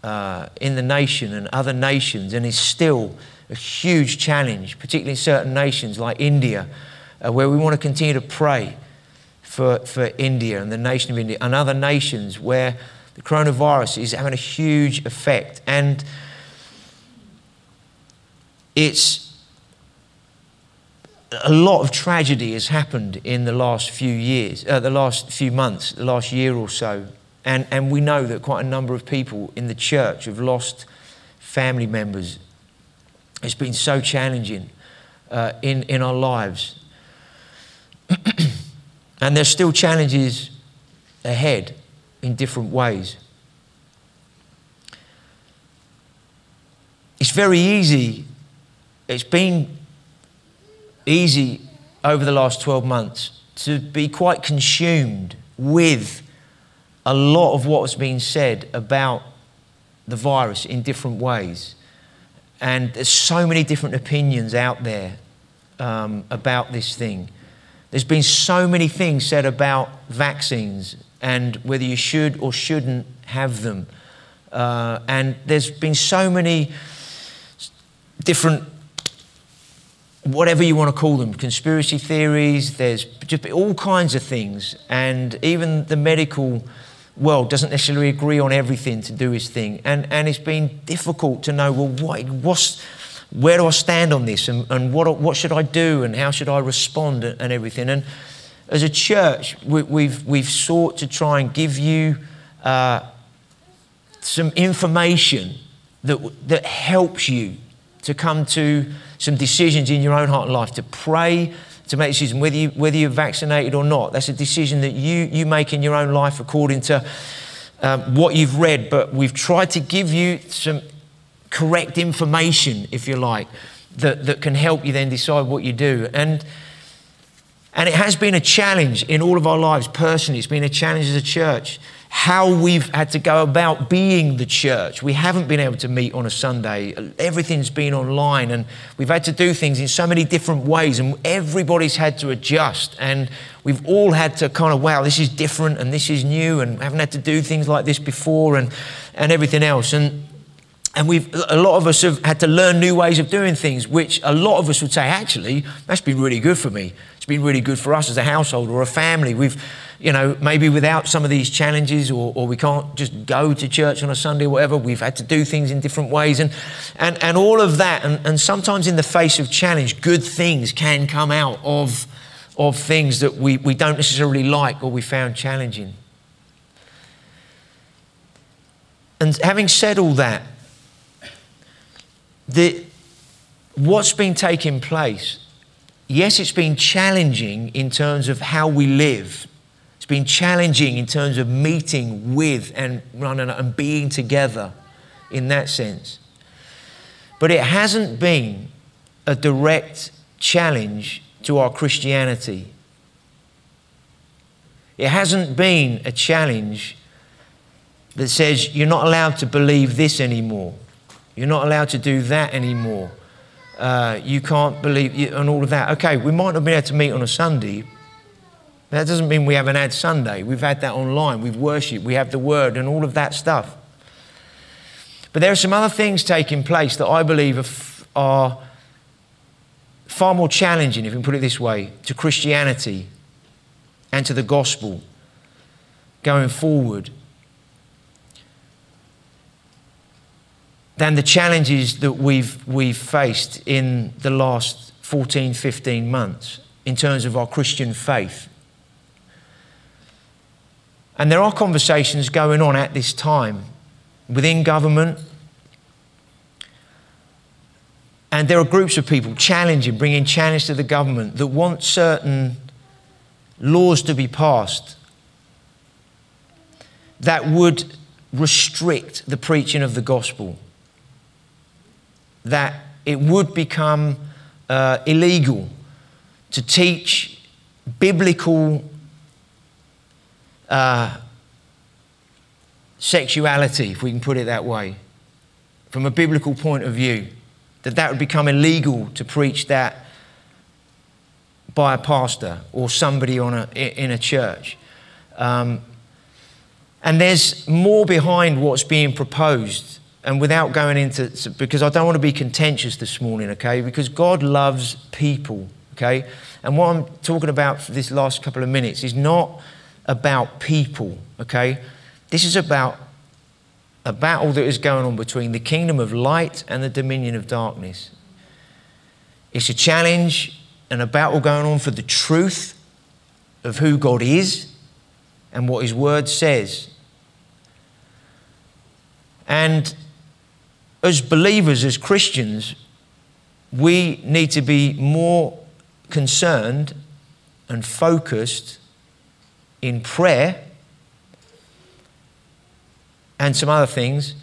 uh, 0.04 0.48
in 0.62 0.76
the 0.76 0.82
nation 0.82 1.34
and 1.34 1.50
other 1.52 1.74
nations, 1.74 2.34
and 2.34 2.46
is 2.46 2.58
still 2.58 3.16
a 3.50 3.56
huge 3.56 4.18
challenge, 4.18 4.80
particularly 4.80 5.12
in 5.12 5.18
certain 5.18 5.54
nations 5.54 6.00
like 6.00 6.20
India, 6.20 6.68
uh, 7.24 7.32
where 7.32 7.50
we 7.50 7.58
want 7.58 7.74
to 7.74 7.78
continue 7.78 8.14
to 8.14 8.22
pray 8.22 8.78
for, 9.42 9.80
for 9.80 10.12
India 10.18 10.62
and 10.62 10.72
the 10.72 10.78
nation 10.78 11.12
of 11.12 11.20
India, 11.20 11.38
and 11.42 11.54
other 11.54 11.74
nations 11.74 12.40
where 12.40 12.78
the 13.22 13.30
coronavirus 13.30 13.98
is 13.98 14.12
having 14.12 14.34
a 14.34 14.38
huge 14.38 15.06
effect. 15.06 15.62
And 15.68 16.04
it's 18.76 19.36
a 21.44 21.52
lot 21.52 21.82
of 21.82 21.92
tragedy 21.92 22.54
has 22.54 22.68
happened 22.68 23.22
in 23.24 23.46
the 23.46 23.52
last 23.52 23.90
few 23.90 24.14
years, 24.14 24.66
uh, 24.68 24.80
the 24.80 24.90
last 24.90 25.32
few 25.32 25.52
months, 25.52 25.92
the 25.94 26.06
last 26.06 26.32
year 26.32 26.56
or 26.56 26.70
so 26.70 27.08
and, 27.44 27.68
and 27.72 27.92
we 27.92 28.02
know 28.02 28.26
that 28.26 28.42
quite 28.42 28.66
a 28.66 28.68
number 28.68 28.94
of 28.94 29.06
people 29.06 29.52
in 29.56 29.68
the 29.68 29.76
church 29.76 30.26
have 30.26 30.40
lost 30.40 30.86
family 31.40 31.88
members. 31.88 32.40
It's 33.42 33.56
been 33.56 33.74
so 33.74 34.00
challenging 34.00 34.70
uh, 35.32 35.54
in, 35.62 35.84
in 35.84 36.02
our 36.02 36.14
lives. 36.14 36.80
and 39.22 39.36
there's 39.36 39.48
still 39.48 39.72
challenges 39.72 40.52
ahead 41.26 41.76
in 42.22 42.36
different 42.36 42.72
ways. 42.72 43.18
It's 47.20 47.32
very 47.32 47.60
easy, 47.60 48.26
it's 49.08 49.24
been 49.24 49.78
easy 51.06 51.62
over 52.04 52.26
the 52.26 52.32
last 52.32 52.62
12 52.62 52.86
months 52.86 53.42
to 53.56 53.80
be 53.80 54.08
quite 54.08 54.42
consumed 54.42 55.36
with 55.58 56.22
a 57.06 57.14
lot 57.14 57.54
of 57.54 57.66
what 57.66 57.82
has 57.82 57.96
been 57.96 58.20
said 58.20 58.68
about 58.74 59.22
the 60.08 60.16
virus 60.16 60.66
in 60.66 60.82
different 60.82 61.22
ways. 61.22 61.76
And 62.60 62.94
there's 62.94 63.10
so 63.10 63.48
many 63.48 63.64
different 63.64 63.96
opinions 63.96 64.54
out 64.54 64.84
there 64.84 65.18
um, 65.80 66.24
about 66.30 66.72
this 66.72 66.96
thing. 66.96 67.30
There's 67.90 68.04
been 68.04 68.24
so 68.24 68.68
many 68.68 68.88
things 68.88 69.26
said 69.26 69.46
about 69.46 69.90
vaccines 70.10 70.96
and 71.22 71.56
whether 71.58 71.84
you 71.84 71.96
should 71.96 72.40
or 72.40 72.52
shouldn't 72.52 73.06
have 73.28 73.62
them. 73.62 73.88
Uh, 74.52 75.00
and 75.08 75.36
there's 75.46 75.72
been 75.72 75.96
so 75.96 76.30
many 76.30 76.72
different, 78.24 78.64
whatever 80.24 80.64
you 80.64 80.76
want 80.76 80.94
to 80.94 81.00
call 81.00 81.18
them, 81.18 81.34
conspiracy 81.34 81.98
theories, 81.98 82.78
there's 82.78 83.06
just 83.06 83.50
all 83.50 83.74
kinds 83.74 84.16
of 84.16 84.24
things. 84.24 84.76
And 84.90 85.38
even 85.42 85.86
the 85.86 85.96
medical 85.96 86.64
world 87.18 87.50
doesn't 87.50 87.70
necessarily 87.70 88.10
agree 88.10 88.40
on 88.40 88.52
everything 88.52 89.02
to 89.02 89.14
do 89.14 89.32
his 89.32 89.50
thing. 89.50 89.82
And, 89.86 90.12
and 90.12 90.28
it's 90.28 90.40
been 90.40 90.80
difficult 90.86 91.44
to 91.44 91.52
know, 91.52 91.72
well, 91.72 91.88
what, 91.88 92.30
what's, 92.30 92.82
where 93.32 93.58
do 93.58 93.68
I 93.68 93.72
stand 93.72 94.14
on 94.14 94.26
this 94.26 94.48
and, 94.48 94.70
and 94.70 94.94
what, 94.94 95.18
what 95.20 95.38
should 95.38 95.52
I 95.52 95.62
do 95.62 96.04
and 96.04 96.16
how 96.16 96.32
should 96.32 96.50
I 96.50 96.60
respond 96.60 97.24
and, 97.24 97.54
everything. 97.54 97.90
And 97.90 98.04
as 98.72 98.84
a 98.84 98.90
church, 98.90 99.62
we, 99.64 99.84
we've, 99.84 100.26
we've 100.26 100.50
sought 100.50 100.98
to 101.00 101.08
try 101.08 101.42
and 101.42 101.54
give 101.54 101.78
you 101.78 102.16
uh, 102.64 103.02
some 104.22 104.48
information 104.52 105.56
that, 106.06 106.18
that 106.48 106.66
helps 106.66 107.28
you 107.28 107.58
to 108.04 108.14
come 108.14 108.46
to 108.46 108.90
some 109.18 109.36
decisions 109.36 109.90
in 109.90 110.02
your 110.02 110.14
own 110.14 110.30
heart 110.30 110.46
and 110.46 110.54
life, 110.54 110.72
to 110.72 110.84
pray, 110.84 111.54
to 111.88 111.98
make 111.98 112.12
decisions, 112.12 112.40
whether, 112.40 112.56
you, 112.56 112.70
whether 112.70 112.96
you're 112.96 113.10
vaccinated 113.10 113.76
or 113.76 113.84
not. 113.84 114.14
That's 114.14 114.30
a 114.30 114.34
decision 114.34 114.80
that 114.82 114.94
you, 114.94 115.26
you 115.26 115.46
make 115.46 115.74
in 115.74 115.84
your 115.84 115.94
own 115.94 116.14
life 116.14 116.40
according 116.40 116.82
to 116.82 117.06
um, 117.82 118.16
what 118.16 118.36
you've 118.36 118.58
read. 118.58 118.90
But 118.90 119.14
we've 119.14 119.34
tried 119.34 119.70
to 119.72 119.82
give 119.82 120.14
you 120.14 120.40
some 120.48 120.82
correct 121.50 121.98
information, 121.98 122.88
if 122.92 123.06
you 123.06 123.18
like, 123.18 123.50
that, 123.98 124.26
that 124.28 124.42
can 124.42 124.56
help 124.56 124.86
you 124.86 124.94
then 124.94 125.10
decide 125.10 125.42
what 125.42 125.64
you 125.64 125.74
do. 125.74 126.08
And 126.14 126.46
and 127.74 127.88
it 127.88 127.96
has 127.96 128.16
been 128.16 128.36
a 128.36 128.40
challenge 128.40 129.04
in 129.04 129.22
all 129.22 129.38
of 129.38 129.48
our 129.48 129.58
lives 129.58 129.88
personally. 129.88 130.40
It's 130.40 130.48
been 130.48 130.64
a 130.64 130.70
challenge 130.70 131.06
as 131.08 131.16
a 131.16 131.22
church 131.22 131.80
how 132.14 132.54
we've 132.54 132.94
had 132.94 133.10
to 133.10 133.18
go 133.18 133.42
about 133.42 133.90
being 133.90 134.36
the 134.36 134.46
church. 134.46 135.02
We 135.02 135.14
haven't 135.14 135.48
been 135.48 135.62
able 135.62 135.78
to 135.78 135.88
meet 135.88 136.14
on 136.14 136.26
a 136.26 136.30
Sunday. 136.30 136.94
Everything's 137.18 137.70
been 137.70 137.94
online, 137.94 138.52
and 138.52 138.66
we've 138.98 139.08
had 139.08 139.24
to 139.24 139.32
do 139.32 139.54
things 139.54 139.80
in 139.80 139.88
so 139.88 140.06
many 140.06 140.26
different 140.26 140.66
ways, 140.66 141.00
and 141.00 141.16
everybody's 141.24 141.96
had 141.96 142.18
to 142.18 142.30
adjust. 142.30 142.98
And 143.00 143.30
we've 143.64 143.84
all 143.88 144.12
had 144.12 144.36
to 144.38 144.50
kind 144.50 144.74
of, 144.74 144.84
wow, 144.84 145.04
this 145.04 145.20
is 145.20 145.30
different 145.30 145.80
and 145.80 145.94
this 145.94 146.10
is 146.10 146.26
new, 146.26 146.60
and 146.60 146.82
haven't 146.84 147.00
had 147.00 147.14
to 147.14 147.18
do 147.18 147.42
things 147.42 147.70
like 147.70 147.86
this 147.86 147.98
before, 147.98 148.58
and, 148.58 148.74
and 149.14 149.32
everything 149.32 149.64
else. 149.64 149.94
And 149.94 150.28
and 150.96 151.08
we've 151.08 151.34
a 151.50 151.56
lot 151.56 151.78
of 151.78 151.88
us 151.88 152.02
have 152.02 152.24
had 152.26 152.40
to 152.42 152.48
learn 152.48 152.80
new 152.80 152.96
ways 152.96 153.20
of 153.20 153.30
doing 153.30 153.56
things, 153.56 153.88
which 153.88 154.20
a 154.24 154.34
lot 154.34 154.60
of 154.60 154.70
us 154.70 154.82
would 154.82 154.92
say, 154.92 155.08
actually, 155.08 155.64
that's 155.88 156.02
been 156.02 156.20
really 156.20 156.40
good 156.40 156.58
for 156.58 156.70
me. 156.70 156.94
It's 157.16 157.26
been 157.26 157.44
really 157.44 157.62
good 157.62 157.80
for 157.80 157.94
us 157.94 158.10
as 158.10 158.18
a 158.18 158.24
household 158.24 158.70
or 158.70 158.82
a 158.82 158.86
family. 158.86 159.34
We've 159.34 159.62
you 160.02 160.12
know, 160.12 160.36
maybe 160.42 160.68
without 160.68 161.08
some 161.08 161.24
of 161.24 161.30
these 161.30 161.50
challenges, 161.50 162.10
or, 162.10 162.34
or 162.36 162.48
we 162.48 162.58
can't 162.58 162.96
just 162.96 163.28
go 163.28 163.54
to 163.54 163.70
church 163.70 164.02
on 164.02 164.10
a 164.10 164.16
Sunday 164.16 164.46
or 164.46 164.50
whatever, 164.50 164.76
we've 164.76 165.00
had 165.00 165.16
to 165.18 165.24
do 165.24 165.46
things 165.46 165.70
in 165.70 165.80
different 165.80 166.10
ways. 166.10 166.40
And, 166.40 166.52
and, 166.96 167.22
and 167.24 167.38
all 167.38 167.62
of 167.62 167.78
that, 167.78 168.04
and, 168.04 168.26
and 168.26 168.40
sometimes 168.40 168.88
in 168.88 168.96
the 168.96 169.04
face 169.04 169.38
of 169.38 169.52
challenge, 169.52 170.02
good 170.02 170.24
things 170.24 170.72
can 170.72 171.06
come 171.06 171.30
out 171.30 171.60
of, 171.64 172.08
of 172.58 172.78
things 172.78 173.20
that 173.20 173.36
we, 173.36 173.58
we 173.58 173.76
don't 173.76 173.96
necessarily 173.96 174.44
like 174.44 174.84
or 174.84 174.90
we 174.90 175.02
found 175.02 175.36
challenging. 175.36 175.94
And 179.20 179.38
having 179.38 179.68
said 179.68 180.00
all 180.00 180.16
that, 180.16 180.42
the, 182.54 182.86
what's 183.76 184.14
been 184.14 184.34
taking 184.34 184.80
place, 184.80 185.40
yes, 186.08 186.40
it's 186.40 186.52
been 186.52 186.76
challenging 186.76 187.70
in 187.70 187.90
terms 187.90 188.28
of 188.30 188.42
how 188.42 188.68
we 188.68 188.88
live 188.88 189.48
It's 190.02 190.08
been 190.08 190.26
challenging 190.26 190.98
in 190.98 191.06
terms 191.06 191.38
of 191.38 191.48
meeting 191.48 192.34
with 192.34 192.72
and 192.76 193.04
and 193.14 193.76
being 193.76 194.10
together 194.10 194.74
in 195.30 195.48
that 195.50 195.70
sense. 195.70 196.18
But 197.40 197.52
it 197.52 197.62
hasn't 197.62 198.20
been 198.20 198.70
a 199.28 199.36
direct 199.36 200.10
challenge 200.40 201.22
to 201.44 201.60
our 201.60 201.72
Christianity. 201.72 202.74
It 204.98 205.10
hasn't 205.10 205.56
been 205.56 206.02
a 206.04 206.12
challenge 206.12 206.98
that 208.16 208.30
says 208.30 208.76
you're 208.76 208.88
not 208.88 209.06
allowed 209.06 209.38
to 209.38 209.46
believe 209.46 209.98
this 209.98 210.20
anymore. 210.20 210.74
You're 211.36 211.48
not 211.48 211.66
allowed 211.66 211.90
to 211.90 211.98
do 211.98 212.22
that 212.24 212.54
anymore. 212.54 213.12
Uh, 213.78 214.20
you 214.24 214.42
can't 214.42 214.82
believe, 214.82 215.34
and 215.34 215.50
all 215.50 215.64
of 215.64 215.70
that. 215.70 215.92
Okay, 215.92 216.18
we 216.18 216.32
might 216.32 216.52
not 216.52 216.64
be 216.64 216.72
able 216.72 216.88
to 216.88 216.94
meet 216.94 217.12
on 217.12 217.22
a 217.22 217.28
Sunday, 217.28 217.84
that 218.92 219.08
doesn't 219.08 219.30
mean 219.30 219.46
we 219.46 219.54
haven't 219.54 219.78
had 219.78 219.94
Sunday. 219.94 220.44
We've 220.44 220.60
had 220.60 220.82
that 220.82 220.94
online. 220.94 221.42
We've 221.42 221.56
worshipped. 221.56 222.04
We 222.04 222.16
have 222.16 222.32
the 222.32 222.40
word 222.40 222.76
and 222.76 222.90
all 222.90 223.06
of 223.06 223.14
that 223.14 223.34
stuff. 223.34 223.76
But 225.32 225.40
there 225.40 225.52
are 225.52 225.56
some 225.56 225.72
other 225.72 225.88
things 225.88 226.26
taking 226.26 226.64
place 226.64 226.98
that 226.98 227.08
I 227.08 227.24
believe 227.24 227.58
are, 227.58 228.20
are 228.22 228.60
far 230.08 230.36
more 230.36 230.50
challenging, 230.50 231.06
if 231.06 231.14
we 231.14 231.16
can 231.16 231.24
put 231.24 231.36
it 231.36 231.40
this 231.40 231.58
way, 231.58 231.92
to 232.06 232.14
Christianity 232.14 233.08
and 234.12 234.26
to 234.26 234.34
the 234.34 234.44
gospel 234.44 235.02
going 236.22 236.50
forward 236.50 237.12
than 241.02 241.16
the 241.16 241.24
challenges 241.24 241.98
that 242.02 242.12
we've, 242.14 242.68
we've 242.68 242.96
faced 242.96 243.64
in 243.66 244.14
the 244.20 244.30
last 244.30 244.94
14, 245.02 245.56
15 245.56 246.12
months 246.12 246.60
in 246.86 246.96
terms 246.96 247.26
of 247.26 247.36
our 247.36 247.48
Christian 247.48 247.92
faith. 247.92 248.48
And 251.18 251.32
there 251.32 251.42
are 251.42 251.52
conversations 251.52 252.30
going 252.30 252.62
on 252.62 252.76
at 252.76 252.94
this 252.94 253.14
time 253.14 253.64
within 254.30 254.62
government. 254.62 255.18
And 258.32 258.48
there 258.48 258.60
are 258.60 258.64
groups 258.64 258.96
of 258.96 259.08
people 259.08 259.34
challenging, 259.34 259.98
bringing 259.98 260.24
challenge 260.24 260.68
to 260.68 260.76
the 260.76 260.84
government 260.84 261.38
that 261.38 261.48
want 261.48 261.82
certain 261.82 262.58
laws 263.60 264.04
to 264.04 264.14
be 264.14 264.28
passed 264.28 264.98
that 267.20 267.48
would 267.48 267.98
restrict 268.32 269.28
the 269.28 269.38
preaching 269.38 269.82
of 269.82 269.96
the 269.96 270.02
gospel, 270.04 270.60
that 272.46 272.74
it 273.06 273.20
would 273.20 273.54
become 273.54 274.18
uh, 274.70 275.00
illegal 275.06 275.70
to 276.52 276.62
teach 276.62 277.42
biblical 278.00 278.84
uh, 280.70 281.18
sexuality, 283.00 283.92
if 283.92 284.04
we 284.04 284.12
can 284.12 284.20
put 284.20 284.38
it 284.38 284.46
that 284.46 284.64
way, 284.64 284.96
from 285.90 286.06
a 286.06 286.12
biblical 286.12 286.54
point 286.56 286.84
of 286.84 286.94
view, 286.94 287.28
that 287.84 287.96
that 287.96 288.10
would 288.10 288.20
become 288.20 288.48
illegal 288.48 289.10
to 289.16 289.26
preach 289.26 289.68
that 289.68 290.06
by 291.74 291.94
a 291.94 291.98
pastor 291.98 292.62
or 292.72 292.90
somebody 292.90 293.40
on 293.40 293.54
a, 293.54 293.68
in 293.76 294.12
a 294.12 294.18
church. 294.18 294.78
Um, 295.38 295.82
and 297.04 297.20
there's 297.20 297.68
more 297.68 298.06
behind 298.06 298.62
what's 298.62 298.84
being 298.84 299.14
proposed. 299.14 300.00
And 300.24 300.40
without 300.40 300.72
going 300.72 300.98
into, 300.98 301.32
because 301.58 301.82
I 301.82 301.90
don't 301.90 302.06
want 302.06 302.16
to 302.16 302.20
be 302.20 302.32
contentious 302.32 302.96
this 302.98 303.20
morning, 303.20 303.50
okay? 303.52 303.82
Because 303.82 304.08
God 304.08 304.44
loves 304.44 304.96
people, 305.12 305.68
okay? 305.94 306.30
And 306.64 306.78
what 306.78 306.96
I'm 306.96 307.06
talking 307.24 307.50
about 307.50 307.82
for 307.82 307.92
this 307.92 308.12
last 308.12 308.44
couple 308.44 308.62
of 308.62 308.70
minutes 308.70 309.04
is 309.04 309.16
not 309.16 309.62
about 310.06 310.60
people, 310.60 311.18
okay? 311.40 311.82
This 312.30 312.44
is 312.44 312.56
about 312.56 312.98
a 314.06 314.14
battle 314.14 314.52
that 314.54 314.64
is 314.64 314.78
going 314.78 315.06
on 315.06 315.16
between 315.16 315.52
the 315.52 315.60
kingdom 315.60 316.00
of 316.00 316.14
light 316.14 316.64
and 316.68 316.84
the 316.84 316.90
dominion 316.90 317.36
of 317.36 317.48
darkness. 317.48 318.12
It's 319.54 319.70
a 319.70 319.74
challenge 319.74 320.60
and 320.90 321.02
a 321.02 321.08
battle 321.08 321.40
going 321.40 321.66
on 321.66 321.80
for 321.80 321.92
the 321.92 322.02
truth 322.02 322.78
of 323.64 323.78
who 323.78 323.98
God 323.98 324.22
is 324.22 324.72
and 325.52 325.68
what 325.68 325.82
His 325.82 325.94
Word 325.94 326.30
says. 326.30 326.90
And 329.48 329.94
as 331.04 331.22
believers, 331.22 331.84
as 331.84 331.98
Christians, 331.98 332.76
we 333.72 334.22
need 334.24 334.52
to 334.52 334.62
be 334.62 334.94
more 334.94 335.58
concerned 336.10 336.94
and 337.70 337.86
focused 337.86 338.80
in 339.82 340.02
prayer 340.02 340.64
and 343.40 343.56
some 343.56 343.70
other 343.70 343.88
things 343.88 344.36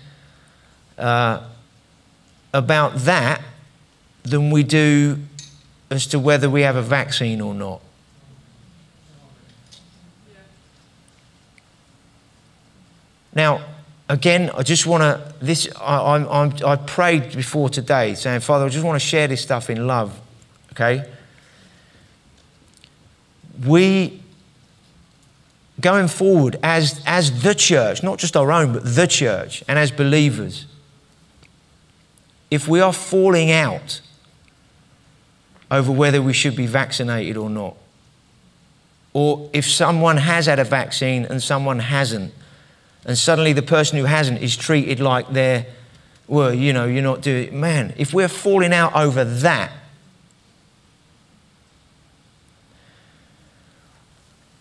uh, 0.96 1.40
about 2.52 2.96
that 2.96 3.40
than 4.24 4.50
we 4.50 4.62
do 4.64 5.18
as 5.90 6.06
to 6.06 6.18
whether 6.18 6.50
we 6.50 6.62
have 6.62 6.76
a 6.76 6.82
vaccine 6.82 7.40
or 7.40 7.54
not. 7.54 7.80
Now, 13.34 13.61
again, 14.09 14.50
I 14.54 14.62
just 14.62 14.86
want 14.86 15.02
to. 15.02 15.34
This 15.40 15.68
I, 15.80 16.16
I'm, 16.16 16.52
I 16.64 16.76
prayed 16.76 17.32
before 17.34 17.68
today, 17.68 18.14
saying, 18.14 18.40
Father, 18.40 18.66
I 18.66 18.68
just 18.68 18.84
want 18.84 19.00
to 19.00 19.06
share 19.06 19.28
this 19.28 19.42
stuff 19.42 19.70
in 19.70 19.86
love. 19.86 20.18
Okay, 20.72 21.04
we, 23.66 24.22
going 25.80 26.09
forward 26.09 26.59
as, 26.62 27.02
as 27.06 27.42
the 27.42 27.54
church, 27.54 28.02
not 28.02 28.18
just 28.18 28.36
our 28.36 28.52
own, 28.52 28.72
but 28.72 28.84
the 28.84 29.06
church, 29.06 29.64
and 29.66 29.78
as 29.78 29.90
believers, 29.90 30.66
if 32.50 32.68
we 32.68 32.80
are 32.80 32.92
falling 32.92 33.50
out 33.50 34.00
over 35.70 35.92
whether 35.92 36.22
we 36.22 36.32
should 36.32 36.56
be 36.56 36.66
vaccinated 36.66 37.36
or 37.36 37.50
not, 37.50 37.76
or 39.12 39.50
if 39.52 39.66
someone 39.66 40.18
has 40.18 40.46
had 40.46 40.59
a 40.59 40.64
vaccine 40.64 41.24
and 41.24 41.42
someone 41.42 41.80
hasn't, 41.80 42.32
and 43.09 43.16
suddenly 43.16 43.54
the 43.54 43.62
person 43.62 43.96
who 43.98 44.04
hasn't 44.04 44.42
is 44.42 44.54
treated 44.54 45.00
like 45.00 45.30
they're, 45.30 45.64
well, 46.26 46.52
you 46.52 46.74
know, 46.74 46.84
you're 46.84 47.02
not 47.02 47.22
doing, 47.22 47.59
man, 47.59 47.94
if 47.96 48.12
we're 48.12 48.28
falling 48.28 48.74
out 48.74 48.94
over 48.94 49.24
that, 49.24 49.72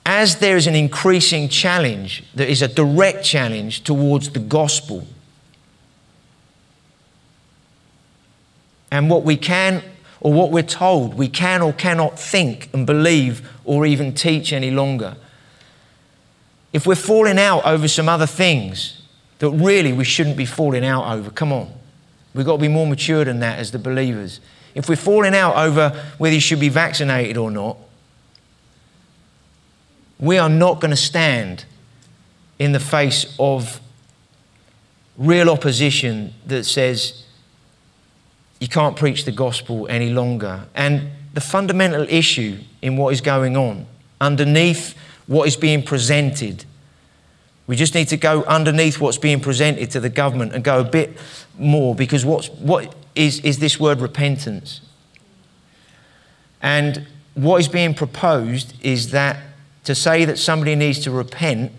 as 0.06 0.38
there 0.38 0.56
is 0.56 0.66
an 0.66 0.76
increasing 0.76 1.50
challenge, 1.50 2.24
there 2.34 2.48
is 2.48 2.62
a 2.62 2.70
direct 2.70 3.26
challenge 3.26 3.84
towards 3.84 4.30
the 4.30 4.40
gospel. 4.40 5.06
And 8.90 9.10
what 9.10 9.24
we 9.24 9.36
can 9.36 9.84
or 10.22 10.32
what 10.32 10.52
we're 10.52 10.64
told 10.64 11.16
we 11.16 11.28
can 11.28 11.62
or 11.62 11.74
cannot 11.74 12.18
think 12.18 12.70
and 12.74 12.88
believe 12.88 13.46
or 13.66 13.86
even 13.86 14.14
teach 14.14 14.54
any 14.54 14.72
longer. 14.72 15.18
If 16.74 16.86
we're 16.86 16.96
falling 16.96 17.40
out 17.40 17.66
over 17.66 17.88
some 17.88 18.10
other 18.10 18.28
things 18.28 19.02
that 19.40 19.50
really 19.50 19.94
we 19.94 20.04
shouldn't 20.04 20.38
be 20.38 20.46
falling 20.46 20.86
out 20.86 21.12
over, 21.12 21.30
come 21.30 21.52
on. 21.52 21.72
We've 22.34 22.46
got 22.46 22.58
to 22.58 22.62
be 22.62 22.68
more 22.68 22.86
mature 22.86 23.24
than 23.24 23.40
that 23.40 23.60
as 23.60 23.72
the 23.72 23.80
believers. 23.80 24.40
If 24.76 24.90
we're 24.90 24.96
falling 24.96 25.34
out 25.34 25.56
over 25.56 25.90
whether 26.18 26.36
you 26.36 26.42
should 26.42 26.60
be 26.60 26.70
vaccinated 26.70 27.38
or 27.38 27.50
not, 27.50 27.78
we 30.20 30.38
are 30.38 30.50
not 30.50 30.82
going 30.82 30.92
to 30.92 30.98
stand 30.98 31.66
in 32.60 32.72
the 32.72 32.80
face 32.80 33.36
of 33.40 33.80
real 35.18 35.50
opposition 35.50 36.34
that 36.46 36.64
says 36.64 37.24
you 38.60 38.68
can't 38.68 38.96
preach 38.96 39.26
the 39.26 39.32
gospel 39.32 39.88
any 39.90 40.10
longer. 40.10 40.66
And 40.76 41.10
the 41.34 41.42
fundamental 41.42 42.06
issue 42.10 42.60
in 42.82 42.98
what 42.98 43.14
is 43.14 43.22
going 43.22 43.56
on, 43.56 43.86
underneath 44.20 44.96
what 45.28 45.48
is 45.48 45.56
being 45.56 45.84
presented, 45.84 46.66
we 47.68 47.76
just 47.76 47.94
need 47.94 48.08
to 48.08 48.18
go 48.18 48.44
underneath 48.44 49.00
what's 49.00 49.18
being 49.18 49.42
presented 49.42 49.92
to 49.92 50.00
the 50.00 50.10
government 50.10 50.54
and 50.54 50.64
go 50.64 50.80
a 50.80 50.84
bit 50.86 51.18
more 51.58 51.94
because 51.94 52.26
what's, 52.26 52.50
what 52.50 52.96
is, 53.14 53.42
is 53.42 53.60
this 53.60 53.80
word 53.80 54.00
repentance? 54.00 54.82
And 56.62 57.06
what 57.34 57.60
is 57.60 57.68
being 57.68 57.94
proposed 57.94 58.74
is 58.82 59.12
that 59.12 59.38
to 59.84 59.94
say 59.94 60.26
that 60.26 60.38
somebody 60.38 60.76
needs 60.76 61.00
to 61.00 61.12
repent, 61.12 61.72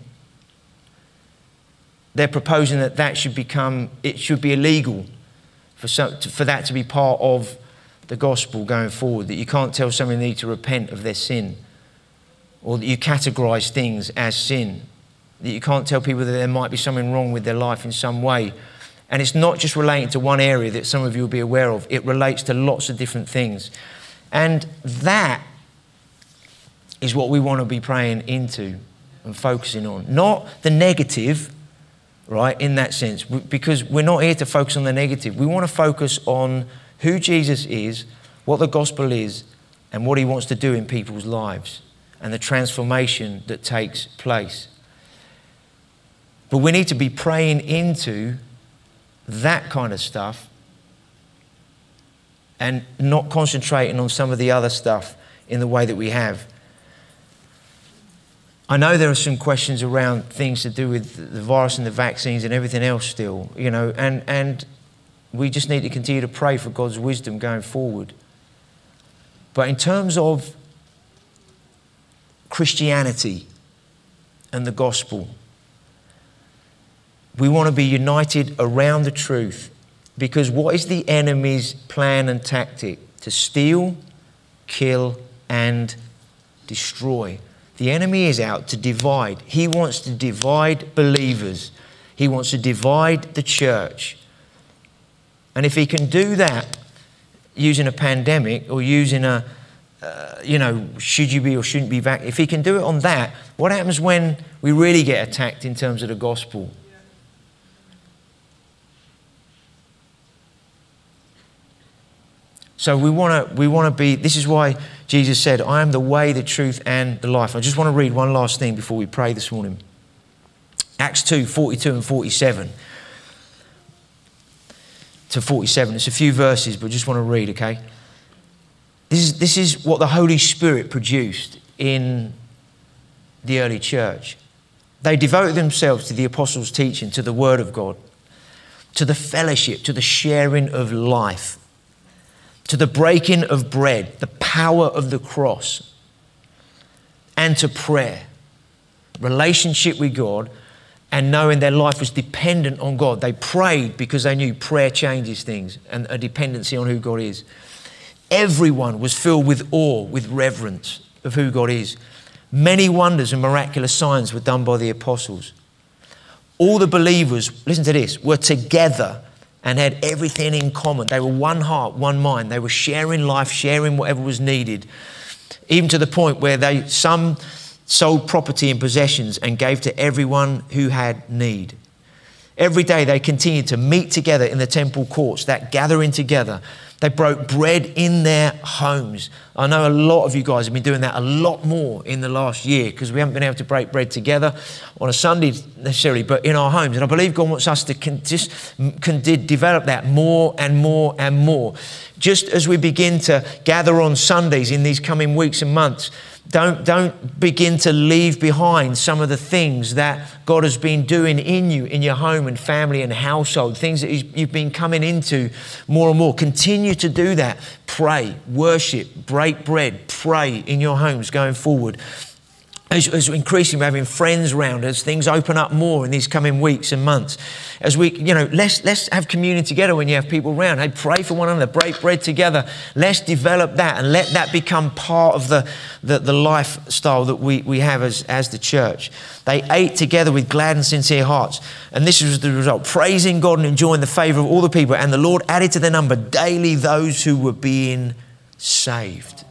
they're 2.15 2.27
proposing 2.27 2.79
that 2.79 2.95
that 2.95 3.17
should 3.17 3.35
become, 3.35 3.89
it 4.03 4.19
should 4.19 4.41
be 4.41 4.53
illegal 4.53 5.05
for, 5.75 5.87
some, 5.87 6.19
for 6.19 6.45
that 6.45 6.65
to 6.65 6.73
be 6.73 6.83
part 6.83 7.19
of 7.21 7.57
the 8.07 8.15
gospel 8.15 8.65
going 8.65 8.89
forward, 8.89 9.27
that 9.27 9.35
you 9.35 9.45
can't 9.45 9.73
tell 9.73 9.91
somebody 9.91 10.19
they 10.19 10.27
need 10.29 10.37
to 10.37 10.47
repent 10.47 10.91
of 10.91 11.03
their 11.03 11.13
sin, 11.13 11.55
or 12.63 12.77
that 12.77 12.85
you 12.85 12.97
categorize 12.97 13.69
things 13.69 14.09
as 14.11 14.35
sin, 14.35 14.81
that 15.41 15.51
you 15.51 15.61
can't 15.61 15.87
tell 15.87 16.01
people 16.01 16.25
that 16.25 16.31
there 16.31 16.47
might 16.47 16.71
be 16.71 16.77
something 16.77 17.11
wrong 17.11 17.31
with 17.31 17.43
their 17.43 17.53
life 17.53 17.85
in 17.85 17.91
some 17.91 18.21
way. 18.21 18.53
And 19.09 19.21
it's 19.21 19.33
not 19.33 19.57
just 19.57 19.75
relating 19.75 20.09
to 20.09 20.19
one 20.19 20.39
area 20.39 20.69
that 20.71 20.85
some 20.85 21.03
of 21.03 21.15
you 21.15 21.23
will 21.23 21.29
be 21.29 21.39
aware 21.39 21.71
of, 21.71 21.87
it 21.89 22.03
relates 22.05 22.43
to 22.43 22.53
lots 22.53 22.89
of 22.89 22.97
different 22.97 23.29
things. 23.29 23.71
And 24.31 24.67
that 24.83 25.41
is 27.01 27.15
what 27.15 27.29
we 27.29 27.39
want 27.39 27.59
to 27.59 27.65
be 27.65 27.79
praying 27.79 28.27
into 28.27 28.77
and 29.23 29.35
focusing 29.35 29.87
on. 29.87 30.13
Not 30.13 30.47
the 30.61 30.69
negative, 30.69 31.51
right, 32.27 32.59
in 32.59 32.75
that 32.75 32.93
sense, 32.93 33.23
because 33.23 33.83
we're 33.83 34.03
not 34.03 34.19
here 34.19 34.35
to 34.35 34.45
focus 34.45 34.75
on 34.75 34.83
the 34.83 34.93
negative. 34.93 35.37
We 35.37 35.45
want 35.45 35.67
to 35.67 35.73
focus 35.73 36.19
on 36.25 36.65
who 36.99 37.19
Jesus 37.19 37.65
is, 37.65 38.05
what 38.43 38.57
the 38.57 38.67
gospel 38.67 39.11
is, 39.11 39.45
and 39.91 40.05
what 40.05 40.17
he 40.17 40.25
wants 40.25 40.45
to 40.47 40.55
do 40.55 40.73
in 40.73 40.85
people's 40.85 41.25
lives 41.25 41.81
and 42.21 42.33
the 42.33 42.39
transformation 42.39 43.43
that 43.47 43.63
takes 43.63 44.05
place. 44.05 44.67
But 46.49 46.57
we 46.57 46.71
need 46.71 46.87
to 46.87 46.95
be 46.95 47.09
praying 47.09 47.61
into 47.61 48.35
that 49.27 49.69
kind 49.69 49.93
of 49.93 50.01
stuff 50.01 50.49
and 52.59 52.83
not 52.99 53.29
concentrating 53.29 53.99
on 53.99 54.09
some 54.09 54.31
of 54.31 54.37
the 54.37 54.51
other 54.51 54.69
stuff 54.69 55.15
in 55.47 55.59
the 55.59 55.67
way 55.67 55.85
that 55.85 55.95
we 55.95 56.09
have. 56.09 56.45
I 58.67 58.77
know 58.77 58.97
there 58.97 59.09
are 59.09 59.15
some 59.15 59.37
questions 59.37 59.81
around 59.81 60.25
things 60.25 60.61
to 60.63 60.69
do 60.69 60.89
with 60.89 61.33
the 61.33 61.41
virus 61.41 61.77
and 61.77 61.87
the 61.87 61.91
vaccines 61.91 62.43
and 62.43 62.53
everything 62.53 62.83
else 62.83 63.05
still, 63.05 63.49
you 63.55 63.71
know, 63.71 63.93
and, 63.97 64.23
and 64.27 64.65
we 65.33 65.49
just 65.49 65.69
need 65.69 65.81
to 65.81 65.89
continue 65.89 66.21
to 66.21 66.27
pray 66.27 66.57
for 66.57 66.69
God's 66.69 66.99
wisdom 66.99 67.39
going 67.39 67.61
forward. 67.61 68.13
But 69.53 69.69
in 69.69 69.75
terms 69.75 70.17
of 70.17 70.55
Christianity 72.49 73.47
and 74.51 74.65
the 74.65 74.71
gospel, 74.71 75.29
we 77.37 77.47
want 77.47 77.67
to 77.67 77.71
be 77.71 77.85
united 77.85 78.55
around 78.59 79.03
the 79.03 79.11
truth 79.11 79.69
because 80.17 80.51
what 80.51 80.75
is 80.75 80.87
the 80.87 81.07
enemy's 81.07 81.73
plan 81.73 82.27
and 82.27 82.43
tactic? 82.43 82.99
To 83.21 83.31
steal, 83.31 83.95
kill, 84.67 85.17
and 85.47 85.95
destroy. 86.67 87.39
The 87.77 87.91
enemy 87.91 88.25
is 88.25 88.39
out 88.39 88.67
to 88.69 88.77
divide. 88.77 89.41
He 89.45 89.67
wants 89.67 89.99
to 90.01 90.11
divide 90.11 90.93
believers, 90.95 91.71
he 92.15 92.27
wants 92.27 92.51
to 92.51 92.57
divide 92.57 93.35
the 93.35 93.43
church. 93.43 94.17
And 95.55 95.65
if 95.65 95.75
he 95.75 95.85
can 95.85 96.09
do 96.09 96.35
that 96.35 96.77
using 97.55 97.87
a 97.87 97.91
pandemic 97.91 98.69
or 98.69 98.81
using 98.81 99.23
a, 99.25 99.45
you 100.43 100.57
know, 100.57 100.87
should 100.97 101.31
you 101.31 101.41
be 101.41 101.57
or 101.57 101.63
shouldn't 101.63 101.89
be 101.89 101.99
back? 101.99 102.21
if 102.21 102.37
he 102.37 102.47
can 102.47 102.61
do 102.61 102.77
it 102.77 102.83
on 102.83 102.99
that, 102.99 103.33
what 103.57 103.71
happens 103.71 103.99
when 103.99 104.37
we 104.61 104.71
really 104.71 105.03
get 105.03 105.27
attacked 105.27 105.65
in 105.65 105.75
terms 105.75 106.01
of 106.01 106.09
the 106.09 106.15
gospel? 106.15 106.69
So 112.77 112.97
we 112.97 113.09
want 113.09 113.49
to 113.49 113.55
we 113.55 113.67
want 113.67 113.93
to 113.93 113.97
be. 113.97 114.15
This 114.15 114.37
is 114.37 114.47
why 114.47 114.77
Jesus 115.05 115.37
said, 115.37 115.59
"I 115.59 115.81
am 115.81 115.91
the 115.91 115.99
way, 115.99 116.31
the 116.31 116.43
truth, 116.43 116.81
and 116.85 117.19
the 117.19 117.27
life." 117.27 117.53
I 117.53 117.59
just 117.59 117.75
want 117.75 117.89
to 117.89 117.91
read 117.91 118.13
one 118.13 118.31
last 118.31 118.57
thing 118.57 118.73
before 118.73 118.95
we 118.95 119.05
pray 119.05 119.33
this 119.33 119.51
morning. 119.51 119.79
Acts 120.97 121.21
2, 121.23 121.45
42 121.45 121.93
and 121.95 122.05
47 122.05 122.69
to 125.29 125.41
47. 125.41 125.95
It's 125.95 126.07
a 126.07 126.11
few 126.11 126.31
verses, 126.31 126.77
but 126.77 126.89
just 126.89 127.05
want 127.05 127.17
to 127.17 127.21
read, 127.21 127.49
okay? 127.49 127.79
This 129.09 129.19
is, 129.19 129.39
this 129.39 129.57
is 129.57 129.85
what 129.85 129.99
the 129.99 130.07
Holy 130.07 130.37
Spirit 130.37 130.89
produced 130.89 131.59
in 131.77 132.33
the 133.43 133.59
early 133.59 133.79
church. 133.79 134.37
They 135.01 135.15
devoted 135.15 135.55
themselves 135.55 136.07
to 136.07 136.13
the 136.13 136.25
apostles' 136.25 136.71
teaching, 136.71 137.09
to 137.11 137.21
the 137.21 137.33
Word 137.33 137.59
of 137.59 137.73
God, 137.73 137.97
to 138.95 139.05
the 139.05 139.15
fellowship, 139.15 139.81
to 139.83 139.93
the 139.93 140.01
sharing 140.01 140.69
of 140.69 140.91
life 140.91 141.59
to 142.69 142.77
the 142.77 142.85
breaking 142.85 143.43
of 143.45 143.71
bread, 143.71 144.19
the 144.19 144.27
power 144.27 144.85
of 144.85 145.09
the 145.09 145.17
cross, 145.17 145.91
and 147.35 147.57
to 147.57 147.67
prayer, 147.67 148.27
relationship 149.19 149.99
with 149.99 150.13
God, 150.13 150.51
and 151.11 151.31
knowing 151.31 151.59
their 151.59 151.71
life 151.71 151.99
was 151.99 152.11
dependent 152.11 152.79
on 152.79 152.95
God. 152.95 153.21
They 153.21 153.33
prayed 153.33 153.97
because 153.97 154.21
they 154.21 154.35
knew 154.35 154.53
prayer 154.53 154.91
changes 154.91 155.41
things 155.41 155.79
and 155.89 156.05
a 156.11 156.17
dependency 156.19 156.77
on 156.77 156.85
who 156.85 156.99
God 156.99 157.19
is. 157.19 157.43
Everyone 158.31 158.99
was 158.99 159.13
filled 159.13 159.45
with 159.45 159.67
awe, 159.71 160.03
with 160.03 160.27
reverence 160.27 161.01
of 161.23 161.35
who 161.35 161.51
God 161.51 161.69
is. 161.69 161.97
Many 162.51 162.89
wonders 162.89 163.33
and 163.33 163.41
miraculous 163.41 163.93
signs 163.93 164.33
were 164.33 164.39
done 164.39 164.63
by 164.63 164.77
the 164.77 164.89
apostles. 164.89 165.53
All 166.57 166.77
the 166.79 166.87
believers, 166.87 167.65
listen 167.65 167.83
to 167.85 167.93
this, 167.93 168.19
were 168.23 168.37
together 168.37 169.21
and 169.63 169.77
had 169.77 170.03
everything 170.03 170.53
in 170.53 170.71
common. 170.71 171.07
They 171.09 171.19
were 171.19 171.27
one 171.27 171.61
heart, 171.61 171.95
one 171.95 172.19
mind. 172.19 172.51
They 172.51 172.59
were 172.59 172.69
sharing 172.69 173.23
life, 173.23 173.51
sharing 173.51 173.97
whatever 173.97 174.21
was 174.21 174.39
needed, 174.39 174.85
even 175.67 175.89
to 175.89 175.97
the 175.97 176.07
point 176.07 176.39
where 176.39 176.57
they 176.57 176.87
some 176.87 177.37
sold 177.85 178.27
property 178.27 178.69
and 178.69 178.79
possessions 178.79 179.37
and 179.39 179.57
gave 179.57 179.81
to 179.81 179.99
everyone 179.99 180.63
who 180.71 180.89
had 180.89 181.29
need. 181.29 181.75
Every 182.57 182.83
day 182.83 183.05
they 183.05 183.19
continued 183.19 183.67
to 183.67 183.77
meet 183.77 184.11
together 184.11 184.45
in 184.45 184.57
the 184.57 184.67
temple 184.67 185.05
courts, 185.05 185.45
that 185.45 185.71
gathering 185.71 186.11
together 186.11 186.61
they 187.01 187.09
broke 187.09 187.47
bread 187.47 187.93
in 187.95 188.23
their 188.23 188.51
homes. 188.63 189.29
I 189.55 189.67
know 189.67 189.87
a 189.87 189.89
lot 189.89 190.25
of 190.25 190.35
you 190.35 190.43
guys 190.43 190.65
have 190.65 190.73
been 190.73 190.83
doing 190.83 191.01
that 191.01 191.15
a 191.15 191.21
lot 191.21 191.65
more 191.65 192.05
in 192.05 192.19
the 192.21 192.29
last 192.29 192.65
year 192.65 192.91
because 192.91 193.11
we 193.11 193.19
haven't 193.19 193.33
been 193.33 193.43
able 193.43 193.55
to 193.55 193.63
break 193.63 193.91
bread 193.91 194.11
together 194.11 194.53
on 194.99 195.07
a 195.07 195.13
Sunday 195.13 195.53
necessarily, 195.77 196.23
but 196.23 196.43
in 196.45 196.55
our 196.55 196.69
homes. 196.69 196.97
And 196.97 197.03
I 197.03 197.07
believe 197.07 197.33
God 197.33 197.49
wants 197.49 197.67
us 197.67 197.83
to 197.85 197.93
con- 197.93 198.21
just 198.23 198.75
can 199.01 199.21
develop 199.21 199.85
that 199.85 200.05
more 200.05 200.55
and 200.57 200.77
more 200.77 201.15
and 201.17 201.37
more. 201.37 201.73
Just 202.19 202.49
as 202.49 202.67
we 202.67 202.77
begin 202.77 203.19
to 203.21 203.43
gather 203.63 204.01
on 204.01 204.15
Sundays 204.15 204.71
in 204.71 204.83
these 204.83 204.99
coming 204.99 205.35
weeks 205.35 205.61
and 205.61 205.73
months, 205.73 206.11
Don't, 206.49 206.83
don't 206.83 207.39
begin 207.39 207.77
to 207.79 207.93
leave 207.93 208.39
behind 208.39 208.97
some 208.97 209.21
of 209.21 209.29
the 209.29 209.37
things 209.37 209.93
that 209.95 210.17
God 210.47 210.63
has 210.63 210.77
been 210.79 211.05
doing 211.05 211.37
in 211.37 211.69
you, 211.69 211.85
in 211.85 212.01
your 212.01 212.15
home 212.15 212.47
and 212.47 212.57
family 212.59 213.03
and 213.03 213.13
household, 213.13 213.77
things 213.77 214.01
that 214.01 214.09
you've 214.09 214.51
been 214.51 214.71
coming 214.71 215.03
into 215.03 215.51
more 215.87 216.09
and 216.09 216.17
more. 216.17 216.33
Continue 216.33 216.95
to 216.95 217.07
do 217.07 217.35
that. 217.35 217.57
Pray, 217.85 218.35
worship, 218.47 219.07
break 219.27 219.63
bread, 219.63 220.07
pray 220.07 220.63
in 220.65 220.81
your 220.81 220.97
homes 220.97 221.29
going 221.29 221.53
forward 221.53 221.97
as, 222.91 223.07
as 223.07 223.29
increasingly 223.29 223.81
we're 223.81 223.85
having 223.85 224.05
friends 224.05 224.53
around 224.53 224.83
as 224.83 225.03
things 225.03 225.27
open 225.27 225.57
up 225.57 225.71
more 225.71 226.05
in 226.05 226.11
these 226.11 226.27
coming 226.27 226.59
weeks 226.59 226.91
and 226.91 227.05
months 227.05 227.37
as 227.81 227.95
we 227.97 228.11
you 228.11 228.33
know 228.33 228.49
let's 228.51 228.83
let's 228.83 229.07
have 229.09 229.27
communion 229.27 229.63
together 229.63 229.95
when 229.95 230.07
you 230.07 230.15
have 230.15 230.27
people 230.27 230.53
around 230.53 230.79
hey 230.79 230.89
pray 230.89 231.23
for 231.23 231.35
one 231.35 231.49
another 231.49 231.71
break 231.71 231.99
bread 232.01 232.21
together. 232.21 232.67
Let's 232.95 233.21
develop 233.21 233.75
that 233.75 233.97
and 233.97 234.11
let 234.11 234.27
that 234.33 234.51
become 234.51 234.91
part 234.91 235.35
of 235.35 235.47
the 235.47 235.67
the, 236.03 236.19
the 236.19 236.33
lifestyle 236.33 237.25
that 237.25 237.35
we, 237.35 237.61
we 237.63 237.79
have 237.79 238.01
as, 238.01 238.23
as 238.23 238.49
the 238.49 238.57
church. 238.57 239.11
They 239.45 239.63
ate 239.69 239.95
together 239.95 240.31
with 240.31 240.49
glad 240.49 240.75
and 240.75 240.85
sincere 240.85 241.25
hearts. 241.25 241.59
And 241.91 242.05
this 242.05 242.21
was 242.21 242.39
the 242.39 242.51
result. 242.51 242.85
Praising 242.85 243.39
god 243.39 243.59
and 243.59 243.67
enjoying 243.67 244.01
the 244.01 244.07
favor 244.07 244.39
of 244.39 244.45
all 244.45 244.61
the 244.61 244.69
people. 244.69 244.95
And 244.95 245.11
the 245.11 245.17
lord 245.17 245.43
added 245.47 245.71
to 245.73 245.79
their 245.79 245.91
number 245.91 246.15
daily 246.15 246.75
those 246.75 247.23
who 247.23 247.37
were 247.37 247.53
being 247.53 248.15
saved 248.57 249.45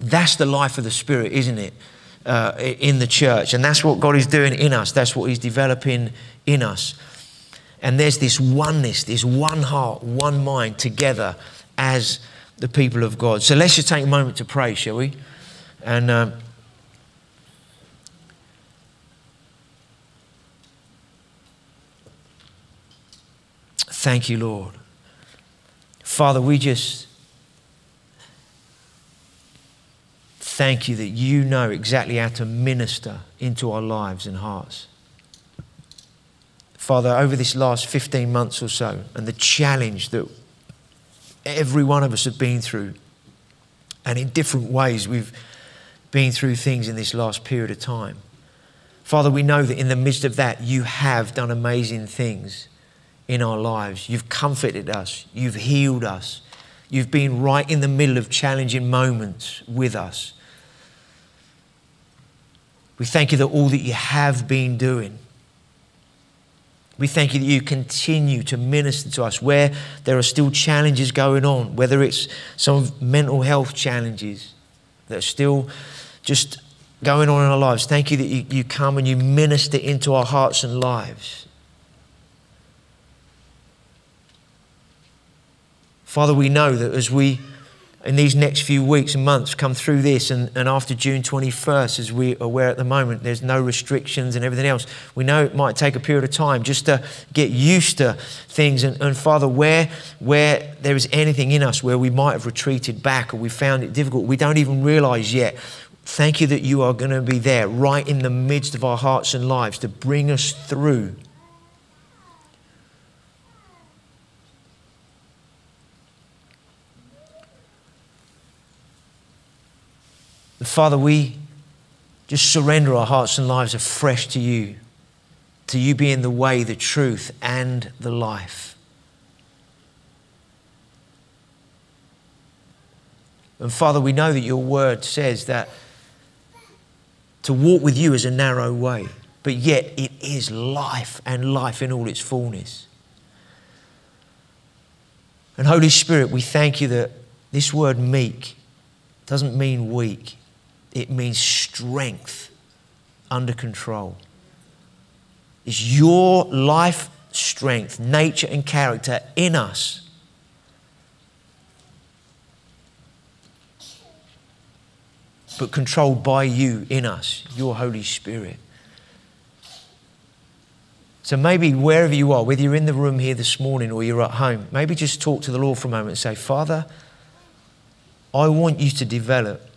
that's 0.00 0.36
the 0.36 0.46
life 0.46 0.78
of 0.78 0.84
the 0.84 0.90
Spirit, 0.90 1.32
isn't 1.32 1.58
it? 1.58 1.74
Uh, 2.26 2.52
in 2.58 2.98
the 2.98 3.06
church. 3.06 3.54
And 3.54 3.64
that's 3.64 3.82
what 3.84 4.00
God 4.00 4.16
is 4.16 4.26
doing 4.26 4.54
in 4.54 4.72
us. 4.72 4.92
That's 4.92 5.14
what 5.14 5.28
He's 5.28 5.38
developing 5.38 6.10
in 6.46 6.62
us. 6.62 6.94
And 7.82 7.98
there's 7.98 8.18
this 8.18 8.38
oneness, 8.38 9.04
this 9.04 9.24
one 9.24 9.62
heart, 9.62 10.02
one 10.02 10.44
mind 10.44 10.78
together 10.78 11.36
as 11.78 12.20
the 12.58 12.68
people 12.68 13.04
of 13.04 13.16
God. 13.16 13.42
So 13.42 13.54
let's 13.54 13.76
just 13.76 13.88
take 13.88 14.04
a 14.04 14.06
moment 14.06 14.36
to 14.38 14.44
pray, 14.44 14.74
shall 14.74 14.96
we? 14.96 15.12
And. 15.82 16.10
Um, 16.10 16.32
thank 24.00 24.30
you, 24.30 24.38
Lord. 24.38 24.74
Father, 26.02 26.40
we 26.40 26.56
just 26.56 27.06
thank 30.60 30.88
you 30.88 30.96
that 30.96 31.08
you 31.08 31.42
know 31.42 31.70
exactly 31.70 32.16
how 32.16 32.28
to 32.28 32.44
minister 32.44 33.20
into 33.38 33.72
our 33.72 33.80
lives 33.80 34.26
and 34.26 34.36
hearts. 34.36 34.88
Father, 36.74 37.16
over 37.16 37.34
this 37.34 37.56
last 37.56 37.86
15 37.86 38.30
months 38.30 38.62
or 38.62 38.68
so, 38.68 39.00
and 39.14 39.26
the 39.26 39.32
challenge 39.32 40.10
that 40.10 40.28
every 41.46 41.82
one 41.82 42.04
of 42.04 42.12
us 42.12 42.26
have 42.26 42.36
been 42.38 42.60
through, 42.60 42.92
and 44.04 44.18
in 44.18 44.28
different 44.28 44.70
ways 44.70 45.08
we've 45.08 45.32
been 46.10 46.30
through 46.30 46.56
things 46.56 46.88
in 46.88 46.94
this 46.94 47.14
last 47.14 47.42
period 47.42 47.70
of 47.70 47.78
time. 47.78 48.18
Father, 49.02 49.30
we 49.30 49.42
know 49.42 49.62
that 49.62 49.78
in 49.78 49.88
the 49.88 49.96
midst 49.96 50.24
of 50.24 50.36
that, 50.36 50.60
you 50.60 50.82
have 50.82 51.32
done 51.32 51.50
amazing 51.50 52.06
things 52.06 52.68
in 53.26 53.40
our 53.40 53.56
lives. 53.56 54.10
You've 54.10 54.28
comforted 54.28 54.90
us, 54.90 55.24
you've 55.32 55.54
healed 55.54 56.04
us, 56.04 56.42
you've 56.90 57.10
been 57.10 57.40
right 57.40 57.70
in 57.70 57.80
the 57.80 57.88
middle 57.88 58.18
of 58.18 58.28
challenging 58.28 58.90
moments 58.90 59.62
with 59.66 59.96
us. 59.96 60.34
We 63.00 63.06
thank 63.06 63.32
you 63.32 63.38
that 63.38 63.46
all 63.46 63.70
that 63.70 63.78
you 63.78 63.94
have 63.94 64.46
been 64.46 64.76
doing. 64.76 65.18
We 66.98 67.06
thank 67.06 67.32
you 67.32 67.40
that 67.40 67.46
you 67.46 67.62
continue 67.62 68.42
to 68.42 68.58
minister 68.58 69.08
to 69.12 69.24
us 69.24 69.40
where 69.40 69.72
there 70.04 70.18
are 70.18 70.22
still 70.22 70.50
challenges 70.50 71.10
going 71.10 71.46
on, 71.46 71.76
whether 71.76 72.02
it's 72.02 72.28
some 72.58 72.92
mental 73.00 73.40
health 73.40 73.72
challenges 73.72 74.52
that 75.08 75.16
are 75.16 75.22
still 75.22 75.70
just 76.20 76.60
going 77.02 77.30
on 77.30 77.42
in 77.42 77.50
our 77.50 77.56
lives. 77.56 77.86
Thank 77.86 78.10
you 78.10 78.18
that 78.18 78.26
you, 78.26 78.44
you 78.50 78.64
come 78.64 78.98
and 78.98 79.08
you 79.08 79.16
minister 79.16 79.78
into 79.78 80.12
our 80.12 80.26
hearts 80.26 80.62
and 80.62 80.78
lives. 80.78 81.46
Father, 86.04 86.34
we 86.34 86.50
know 86.50 86.76
that 86.76 86.92
as 86.92 87.10
we 87.10 87.40
in 88.04 88.16
these 88.16 88.34
next 88.34 88.62
few 88.62 88.82
weeks 88.82 89.14
and 89.14 89.24
months 89.24 89.54
come 89.54 89.74
through 89.74 90.00
this 90.00 90.30
and, 90.30 90.50
and 90.56 90.68
after 90.68 90.94
June 90.94 91.22
21st, 91.22 91.98
as 91.98 92.12
we 92.12 92.34
are 92.36 92.44
aware 92.44 92.70
at 92.70 92.78
the 92.78 92.84
moment, 92.84 93.22
there's 93.22 93.42
no 93.42 93.60
restrictions 93.60 94.36
and 94.36 94.44
everything 94.44 94.66
else. 94.66 94.86
We 95.14 95.24
know 95.24 95.44
it 95.44 95.54
might 95.54 95.76
take 95.76 95.96
a 95.96 96.00
period 96.00 96.24
of 96.24 96.30
time 96.30 96.62
just 96.62 96.86
to 96.86 97.04
get 97.34 97.50
used 97.50 97.98
to 97.98 98.14
things. 98.48 98.84
And, 98.84 99.00
and 99.02 99.14
Father, 99.14 99.46
where, 99.46 99.90
where 100.18 100.74
there 100.80 100.96
is 100.96 101.08
anything 101.12 101.52
in 101.52 101.62
us 101.62 101.82
where 101.82 101.98
we 101.98 102.08
might 102.08 102.32
have 102.32 102.46
retreated 102.46 103.02
back 103.02 103.34
or 103.34 103.36
we 103.36 103.50
found 103.50 103.84
it 103.84 103.92
difficult, 103.92 104.24
we 104.24 104.36
don't 104.36 104.56
even 104.56 104.82
realize 104.82 105.34
yet. 105.34 105.58
Thank 106.04 106.40
you 106.40 106.46
that 106.46 106.62
you 106.62 106.80
are 106.80 106.94
going 106.94 107.10
to 107.10 107.20
be 107.20 107.38
there 107.38 107.68
right 107.68 108.06
in 108.08 108.20
the 108.20 108.30
midst 108.30 108.74
of 108.74 108.82
our 108.82 108.96
hearts 108.96 109.34
and 109.34 109.46
lives 109.46 109.78
to 109.78 109.88
bring 109.88 110.30
us 110.30 110.52
through 110.52 111.16
Father, 120.66 120.98
we 120.98 121.36
just 122.26 122.52
surrender 122.52 122.94
our 122.94 123.06
hearts 123.06 123.38
and 123.38 123.48
lives 123.48 123.74
afresh 123.74 124.28
to 124.28 124.38
you, 124.38 124.76
to 125.68 125.78
you 125.78 125.94
being 125.94 126.22
the 126.22 126.30
way, 126.30 126.62
the 126.62 126.76
truth, 126.76 127.32
and 127.40 127.90
the 127.98 128.10
life. 128.10 128.76
And 133.58 133.72
Father, 133.72 134.00
we 134.00 134.12
know 134.12 134.32
that 134.32 134.40
your 134.40 134.62
word 134.62 135.04
says 135.04 135.46
that 135.46 135.70
to 137.42 137.52
walk 137.52 137.82
with 137.82 137.96
you 137.96 138.12
is 138.12 138.24
a 138.24 138.30
narrow 138.30 138.72
way, 138.72 139.08
but 139.42 139.54
yet 139.54 139.92
it 139.96 140.12
is 140.20 140.50
life 140.50 141.20
and 141.24 141.54
life 141.54 141.82
in 141.82 141.90
all 141.90 142.06
its 142.06 142.20
fullness. 142.20 142.86
And 145.56 145.66
Holy 145.66 145.88
Spirit, 145.88 146.30
we 146.30 146.42
thank 146.42 146.80
you 146.80 146.88
that 146.88 147.10
this 147.50 147.72
word 147.72 147.98
meek 147.98 148.56
doesn't 149.26 149.56
mean 149.56 149.90
weak 149.92 150.36
it 150.92 151.10
means 151.10 151.38
strength 151.38 152.50
under 153.30 153.52
control. 153.52 154.16
Is 155.64 155.98
your 155.98 156.44
life 156.46 157.10
strength, 157.32 158.00
nature, 158.00 158.48
and 158.50 158.64
character 158.64 159.20
in 159.36 159.54
us. 159.54 160.08
But 165.58 165.72
controlled 165.72 166.22
by 166.22 166.44
you 166.44 166.86
in 166.88 167.04
us, 167.04 167.44
your 167.54 167.74
Holy 167.74 168.02
Spirit. 168.02 168.56
So 171.22 171.36
maybe 171.36 171.74
wherever 171.74 172.14
you 172.14 172.32
are, 172.32 172.42
whether 172.42 172.62
you're 172.62 172.74
in 172.74 172.86
the 172.86 172.94
room 172.94 173.18
here 173.18 173.34
this 173.34 173.60
morning 173.60 173.92
or 173.92 174.02
you're 174.02 174.22
at 174.22 174.32
home, 174.32 174.66
maybe 174.72 174.94
just 174.94 175.20
talk 175.20 175.42
to 175.42 175.52
the 175.52 175.58
Lord 175.58 175.78
for 175.78 175.88
a 175.88 175.90
moment 175.90 176.08
and 176.08 176.18
say, 176.18 176.34
Father, 176.34 176.86
I 178.34 178.48
want 178.48 178.80
you 178.80 178.90
to 178.90 179.04
develop 179.04 179.69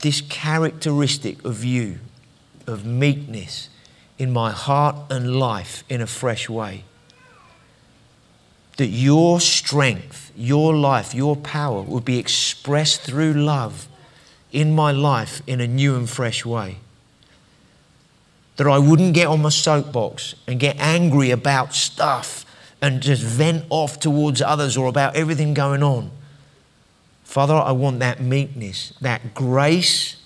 this 0.00 0.20
characteristic 0.22 1.44
of 1.44 1.64
you, 1.64 1.98
of 2.66 2.84
meekness, 2.84 3.68
in 4.18 4.30
my 4.30 4.50
heart 4.50 4.96
and 5.10 5.36
life 5.36 5.84
in 5.88 6.00
a 6.00 6.06
fresh 6.06 6.48
way. 6.48 6.84
That 8.76 8.88
your 8.88 9.40
strength, 9.40 10.32
your 10.36 10.74
life, 10.74 11.14
your 11.14 11.36
power 11.36 11.82
will 11.82 12.00
be 12.00 12.18
expressed 12.18 13.02
through 13.02 13.34
love 13.34 13.88
in 14.52 14.74
my 14.74 14.90
life 14.90 15.42
in 15.46 15.60
a 15.60 15.66
new 15.66 15.96
and 15.96 16.08
fresh 16.08 16.44
way. 16.44 16.78
That 18.56 18.66
I 18.66 18.78
wouldn't 18.78 19.14
get 19.14 19.26
on 19.26 19.42
my 19.42 19.48
soapbox 19.48 20.34
and 20.46 20.60
get 20.60 20.76
angry 20.78 21.30
about 21.30 21.74
stuff 21.74 22.44
and 22.82 23.02
just 23.02 23.22
vent 23.22 23.64
off 23.68 24.00
towards 24.00 24.40
others 24.40 24.76
or 24.76 24.86
about 24.86 25.14
everything 25.16 25.54
going 25.54 25.82
on 25.82 26.10
Father, 27.30 27.54
I 27.54 27.70
want 27.70 28.00
that 28.00 28.20
meekness, 28.20 28.92
that 29.00 29.34
grace 29.34 30.16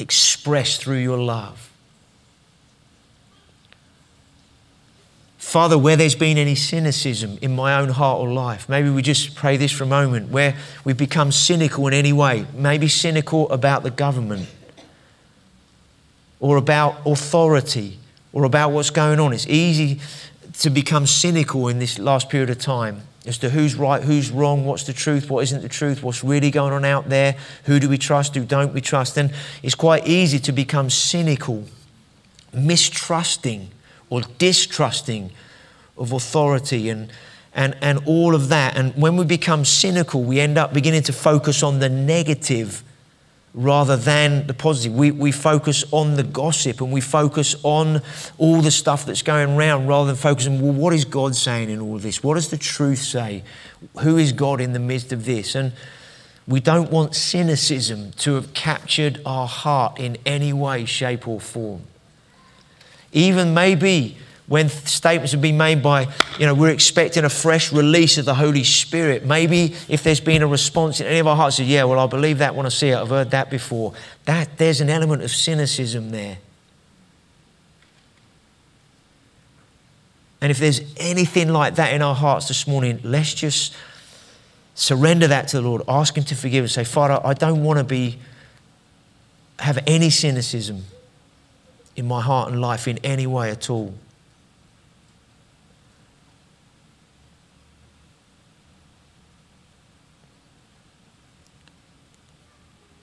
expressed 0.00 0.80
through 0.82 0.96
your 0.96 1.18
love. 1.18 1.70
Father, 5.36 5.76
where 5.76 5.96
there's 5.96 6.14
been 6.14 6.38
any 6.38 6.54
cynicism 6.54 7.36
in 7.42 7.54
my 7.54 7.78
own 7.78 7.90
heart 7.90 8.20
or 8.20 8.32
life, 8.32 8.70
maybe 8.70 8.88
we 8.88 9.02
just 9.02 9.34
pray 9.34 9.58
this 9.58 9.70
for 9.70 9.84
a 9.84 9.86
moment, 9.86 10.30
where 10.30 10.56
we've 10.82 10.96
become 10.96 11.30
cynical 11.30 11.86
in 11.88 11.92
any 11.92 12.14
way, 12.14 12.46
maybe 12.54 12.88
cynical 12.88 13.50
about 13.50 13.82
the 13.82 13.90
government 13.90 14.48
or 16.40 16.56
about 16.56 17.02
authority 17.04 17.98
or 18.32 18.44
about 18.44 18.72
what's 18.72 18.88
going 18.88 19.20
on. 19.20 19.34
It's 19.34 19.46
easy 19.46 20.00
to 20.58 20.70
become 20.70 21.06
cynical 21.06 21.68
in 21.68 21.78
this 21.78 21.98
last 21.98 22.28
period 22.28 22.50
of 22.50 22.58
time 22.58 23.02
as 23.24 23.38
to 23.38 23.50
who's 23.50 23.76
right, 23.76 24.02
who's 24.02 24.30
wrong, 24.30 24.64
what's 24.64 24.84
the 24.84 24.92
truth, 24.92 25.30
what 25.30 25.42
isn't 25.44 25.62
the 25.62 25.68
truth, 25.68 26.02
what's 26.02 26.24
really 26.24 26.50
going 26.50 26.72
on 26.72 26.84
out 26.84 27.08
there, 27.08 27.36
who 27.64 27.78
do 27.78 27.88
we 27.88 27.96
trust, 27.96 28.34
who 28.34 28.44
don't 28.44 28.74
we 28.74 28.80
trust. 28.80 29.16
And 29.16 29.32
it's 29.62 29.76
quite 29.76 30.06
easy 30.08 30.40
to 30.40 30.52
become 30.52 30.90
cynical, 30.90 31.64
mistrusting, 32.52 33.68
or 34.10 34.22
distrusting 34.38 35.30
of 35.96 36.12
authority 36.12 36.88
and, 36.88 37.12
and, 37.54 37.76
and 37.80 38.00
all 38.06 38.34
of 38.34 38.48
that. 38.48 38.76
And 38.76 38.92
when 38.96 39.16
we 39.16 39.24
become 39.24 39.64
cynical, 39.64 40.24
we 40.24 40.40
end 40.40 40.58
up 40.58 40.74
beginning 40.74 41.04
to 41.04 41.12
focus 41.12 41.62
on 41.62 41.78
the 41.78 41.88
negative 41.88 42.82
rather 43.54 43.96
than 43.96 44.46
the 44.46 44.54
positive. 44.54 44.94
We, 44.94 45.10
we 45.10 45.30
focus 45.30 45.84
on 45.90 46.16
the 46.16 46.22
gossip 46.22 46.80
and 46.80 46.90
we 46.90 47.00
focus 47.00 47.54
on 47.62 48.00
all 48.38 48.62
the 48.62 48.70
stuff 48.70 49.04
that's 49.04 49.22
going 49.22 49.56
around 49.56 49.86
rather 49.86 50.06
than 50.06 50.16
focusing, 50.16 50.60
well, 50.60 50.72
what 50.72 50.94
is 50.94 51.04
God 51.04 51.36
saying 51.36 51.68
in 51.68 51.80
all 51.80 51.96
of 51.96 52.02
this? 52.02 52.22
What 52.22 52.34
does 52.34 52.48
the 52.48 52.56
truth 52.56 53.00
say? 53.00 53.42
Who 54.00 54.16
is 54.16 54.32
God 54.32 54.60
in 54.60 54.72
the 54.72 54.78
midst 54.78 55.12
of 55.12 55.24
this? 55.24 55.54
And 55.54 55.72
we 56.46 56.60
don't 56.60 56.90
want 56.90 57.14
cynicism 57.14 58.12
to 58.12 58.34
have 58.34 58.54
captured 58.54 59.20
our 59.26 59.46
heart 59.46 59.98
in 59.98 60.16
any 60.24 60.52
way, 60.52 60.86
shape, 60.86 61.28
or 61.28 61.40
form. 61.40 61.82
Even 63.12 63.52
maybe 63.52 64.16
when 64.46 64.68
statements 64.68 65.32
have 65.32 65.40
been 65.40 65.56
made 65.56 65.82
by, 65.82 66.08
you 66.38 66.46
know, 66.46 66.54
we're 66.54 66.70
expecting 66.70 67.24
a 67.24 67.28
fresh 67.28 67.72
release 67.72 68.18
of 68.18 68.24
the 68.24 68.34
Holy 68.34 68.64
Spirit. 68.64 69.24
Maybe 69.24 69.74
if 69.88 70.02
there's 70.02 70.20
been 70.20 70.42
a 70.42 70.46
response 70.46 71.00
in 71.00 71.06
any 71.06 71.20
of 71.20 71.26
our 71.26 71.36
hearts, 71.36 71.56
say, 71.56 71.64
yeah, 71.64 71.84
well, 71.84 71.98
I 71.98 72.06
believe 72.06 72.38
that, 72.38 72.54
want 72.54 72.66
to 72.66 72.76
see 72.76 72.88
it, 72.88 72.96
I've 72.96 73.08
heard 73.08 73.30
that 73.30 73.50
before. 73.50 73.94
That 74.24 74.58
there's 74.58 74.80
an 74.80 74.90
element 74.90 75.22
of 75.22 75.30
cynicism 75.30 76.10
there. 76.10 76.38
And 80.40 80.50
if 80.50 80.58
there's 80.58 80.80
anything 80.96 81.52
like 81.52 81.76
that 81.76 81.92
in 81.92 82.02
our 82.02 82.16
hearts 82.16 82.48
this 82.48 82.66
morning, 82.66 82.98
let's 83.04 83.32
just 83.32 83.74
surrender 84.74 85.28
that 85.28 85.46
to 85.48 85.58
the 85.58 85.62
Lord. 85.62 85.82
Ask 85.86 86.16
Him 86.16 86.24
to 86.24 86.34
forgive 86.34 86.64
us. 86.64 86.72
Say, 86.72 86.82
Father, 86.82 87.20
I 87.24 87.34
don't 87.34 87.62
want 87.62 87.78
to 87.78 87.84
be 87.84 88.18
have 89.60 89.78
any 89.86 90.10
cynicism 90.10 90.82
in 91.94 92.08
my 92.08 92.20
heart 92.20 92.50
and 92.50 92.60
life 92.60 92.88
in 92.88 92.98
any 93.04 93.26
way 93.26 93.50
at 93.50 93.70
all. 93.70 93.94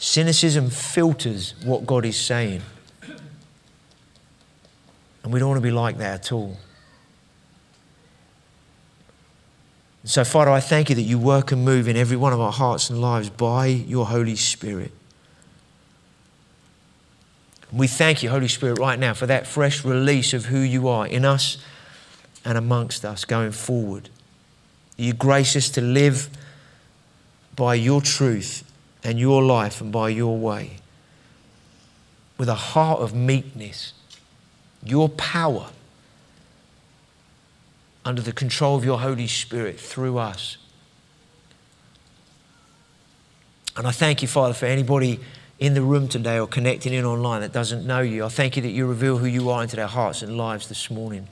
Cynicism 0.10 0.72
filters 0.72 1.54
what 1.64 1.86
God 1.86 2.04
is 2.04 2.18
saying. 2.18 2.64
And 5.24 5.32
we 5.32 5.40
don't 5.40 5.50
want 5.50 5.60
to 5.60 5.62
be 5.62 5.70
like 5.70 6.00
that 6.00 6.22
at 6.22 6.32
all. 6.32 6.58
So, 10.06 10.24
Father, 10.24 10.50
I 10.50 10.62
thank 10.62 10.90
you 10.90 10.96
that 10.96 11.04
you 11.04 11.20
work 11.20 11.52
and 11.52 11.64
move 11.64 11.88
in 11.88 11.96
every 11.96 12.18
one 12.18 12.34
of 12.34 12.40
our 12.40 12.52
hearts 12.52 12.90
and 12.90 13.00
lives 13.00 13.30
by 13.30 13.68
your 13.68 14.08
Holy 14.08 14.36
Spirit. 14.36 14.94
We 17.72 17.86
thank 17.86 18.24
you, 18.24 18.32
Holy 18.32 18.48
Spirit, 18.48 18.80
right 18.80 18.98
now 18.98 19.14
for 19.14 19.28
that 19.28 19.46
fresh 19.46 19.86
release 19.86 20.34
of 20.34 20.46
who 20.46 20.58
you 20.58 20.88
are 20.88 21.06
in 21.06 21.24
us 21.24 21.60
and 22.44 22.58
amongst 22.58 23.06
us 23.06 23.26
going 23.26 23.52
forward. 23.52 24.10
You 24.98 25.14
grace 25.14 25.56
us 25.56 25.70
to 25.70 25.82
live 25.82 26.32
by 27.56 27.76
your 27.76 28.02
truth 28.02 28.64
and 29.04 29.20
your 29.20 29.44
life 29.44 29.82
and 29.82 29.92
by 29.92 30.10
your 30.10 30.38
way. 30.38 30.78
With 32.38 32.50
a 32.50 32.56
heart 32.56 33.02
of 33.02 33.14
meekness, 33.14 33.94
your 34.84 35.10
power 35.10 35.70
under 38.06 38.22
the 38.22 38.32
control 38.32 38.76
of 38.76 38.86
your 38.86 39.00
Holy 39.00 39.28
Spirit 39.28 39.80
through 39.80 40.18
us. 40.18 40.58
And 43.76 43.86
I 43.88 43.92
thank 43.92 44.22
you, 44.22 44.28
Father, 44.28 44.54
for 44.54 44.66
anybody 44.66 45.20
in 45.60 45.74
the 45.74 45.82
room 45.82 46.08
today 46.08 46.40
or 46.40 46.48
connecting 46.48 46.94
in 46.94 47.06
online 47.06 47.42
that 47.42 47.52
doesn't 47.52 47.86
know 47.86 48.00
you. 48.00 48.26
I 48.26 48.30
thank 48.30 48.56
you 48.56 48.62
that 48.64 48.70
you 48.70 48.86
reveal 48.86 49.18
who 49.18 49.26
you 49.26 49.50
are 49.50 49.62
into 49.62 49.76
their 49.76 49.88
hearts 49.88 50.22
and 50.22 50.38
lives 50.38 50.70
this 50.70 50.90
morning. 50.90 51.28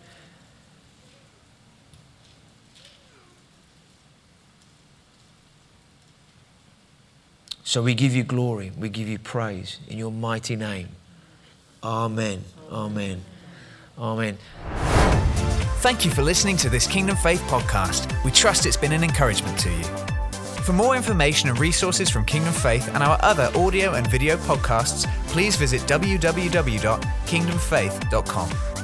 So 7.68 7.84
we 7.84 7.94
give 7.96 8.16
you 8.16 8.24
glory, 8.24 8.72
we 8.80 8.88
give 8.88 9.10
you 9.10 9.20
praise 9.20 9.80
in 9.90 9.98
your 9.98 10.10
mighty 10.10 10.56
name. 10.56 10.88
Amen. 11.84 12.46
Amen. 12.72 13.26
Amen. 14.00 14.38
Thank 15.82 16.06
you 16.06 16.12
for 16.12 16.22
listening 16.22 16.56
to 16.58 16.70
this 16.70 16.86
Kingdom 16.88 17.18
Faith 17.18 17.42
podcast. 17.42 18.24
We 18.24 18.32
trust 18.32 18.66
it's 18.66 18.78
been 18.78 18.94
an 18.94 19.04
encouragement 19.04 19.60
to 19.60 19.70
you. 19.70 19.84
For 20.64 20.72
more 20.72 20.96
information 20.96 21.50
and 21.50 21.60
resources 21.60 22.10
from 22.10 22.24
Kingdom 22.24 22.54
Faith 22.54 22.88
and 22.88 23.04
our 23.04 23.20
other 23.22 23.52
audio 23.54 23.96
and 23.96 24.08
video 24.08 24.38
podcasts, 24.38 25.06
please 25.28 25.58
visit 25.58 25.82
www.kingdomfaith.com. 25.82 28.77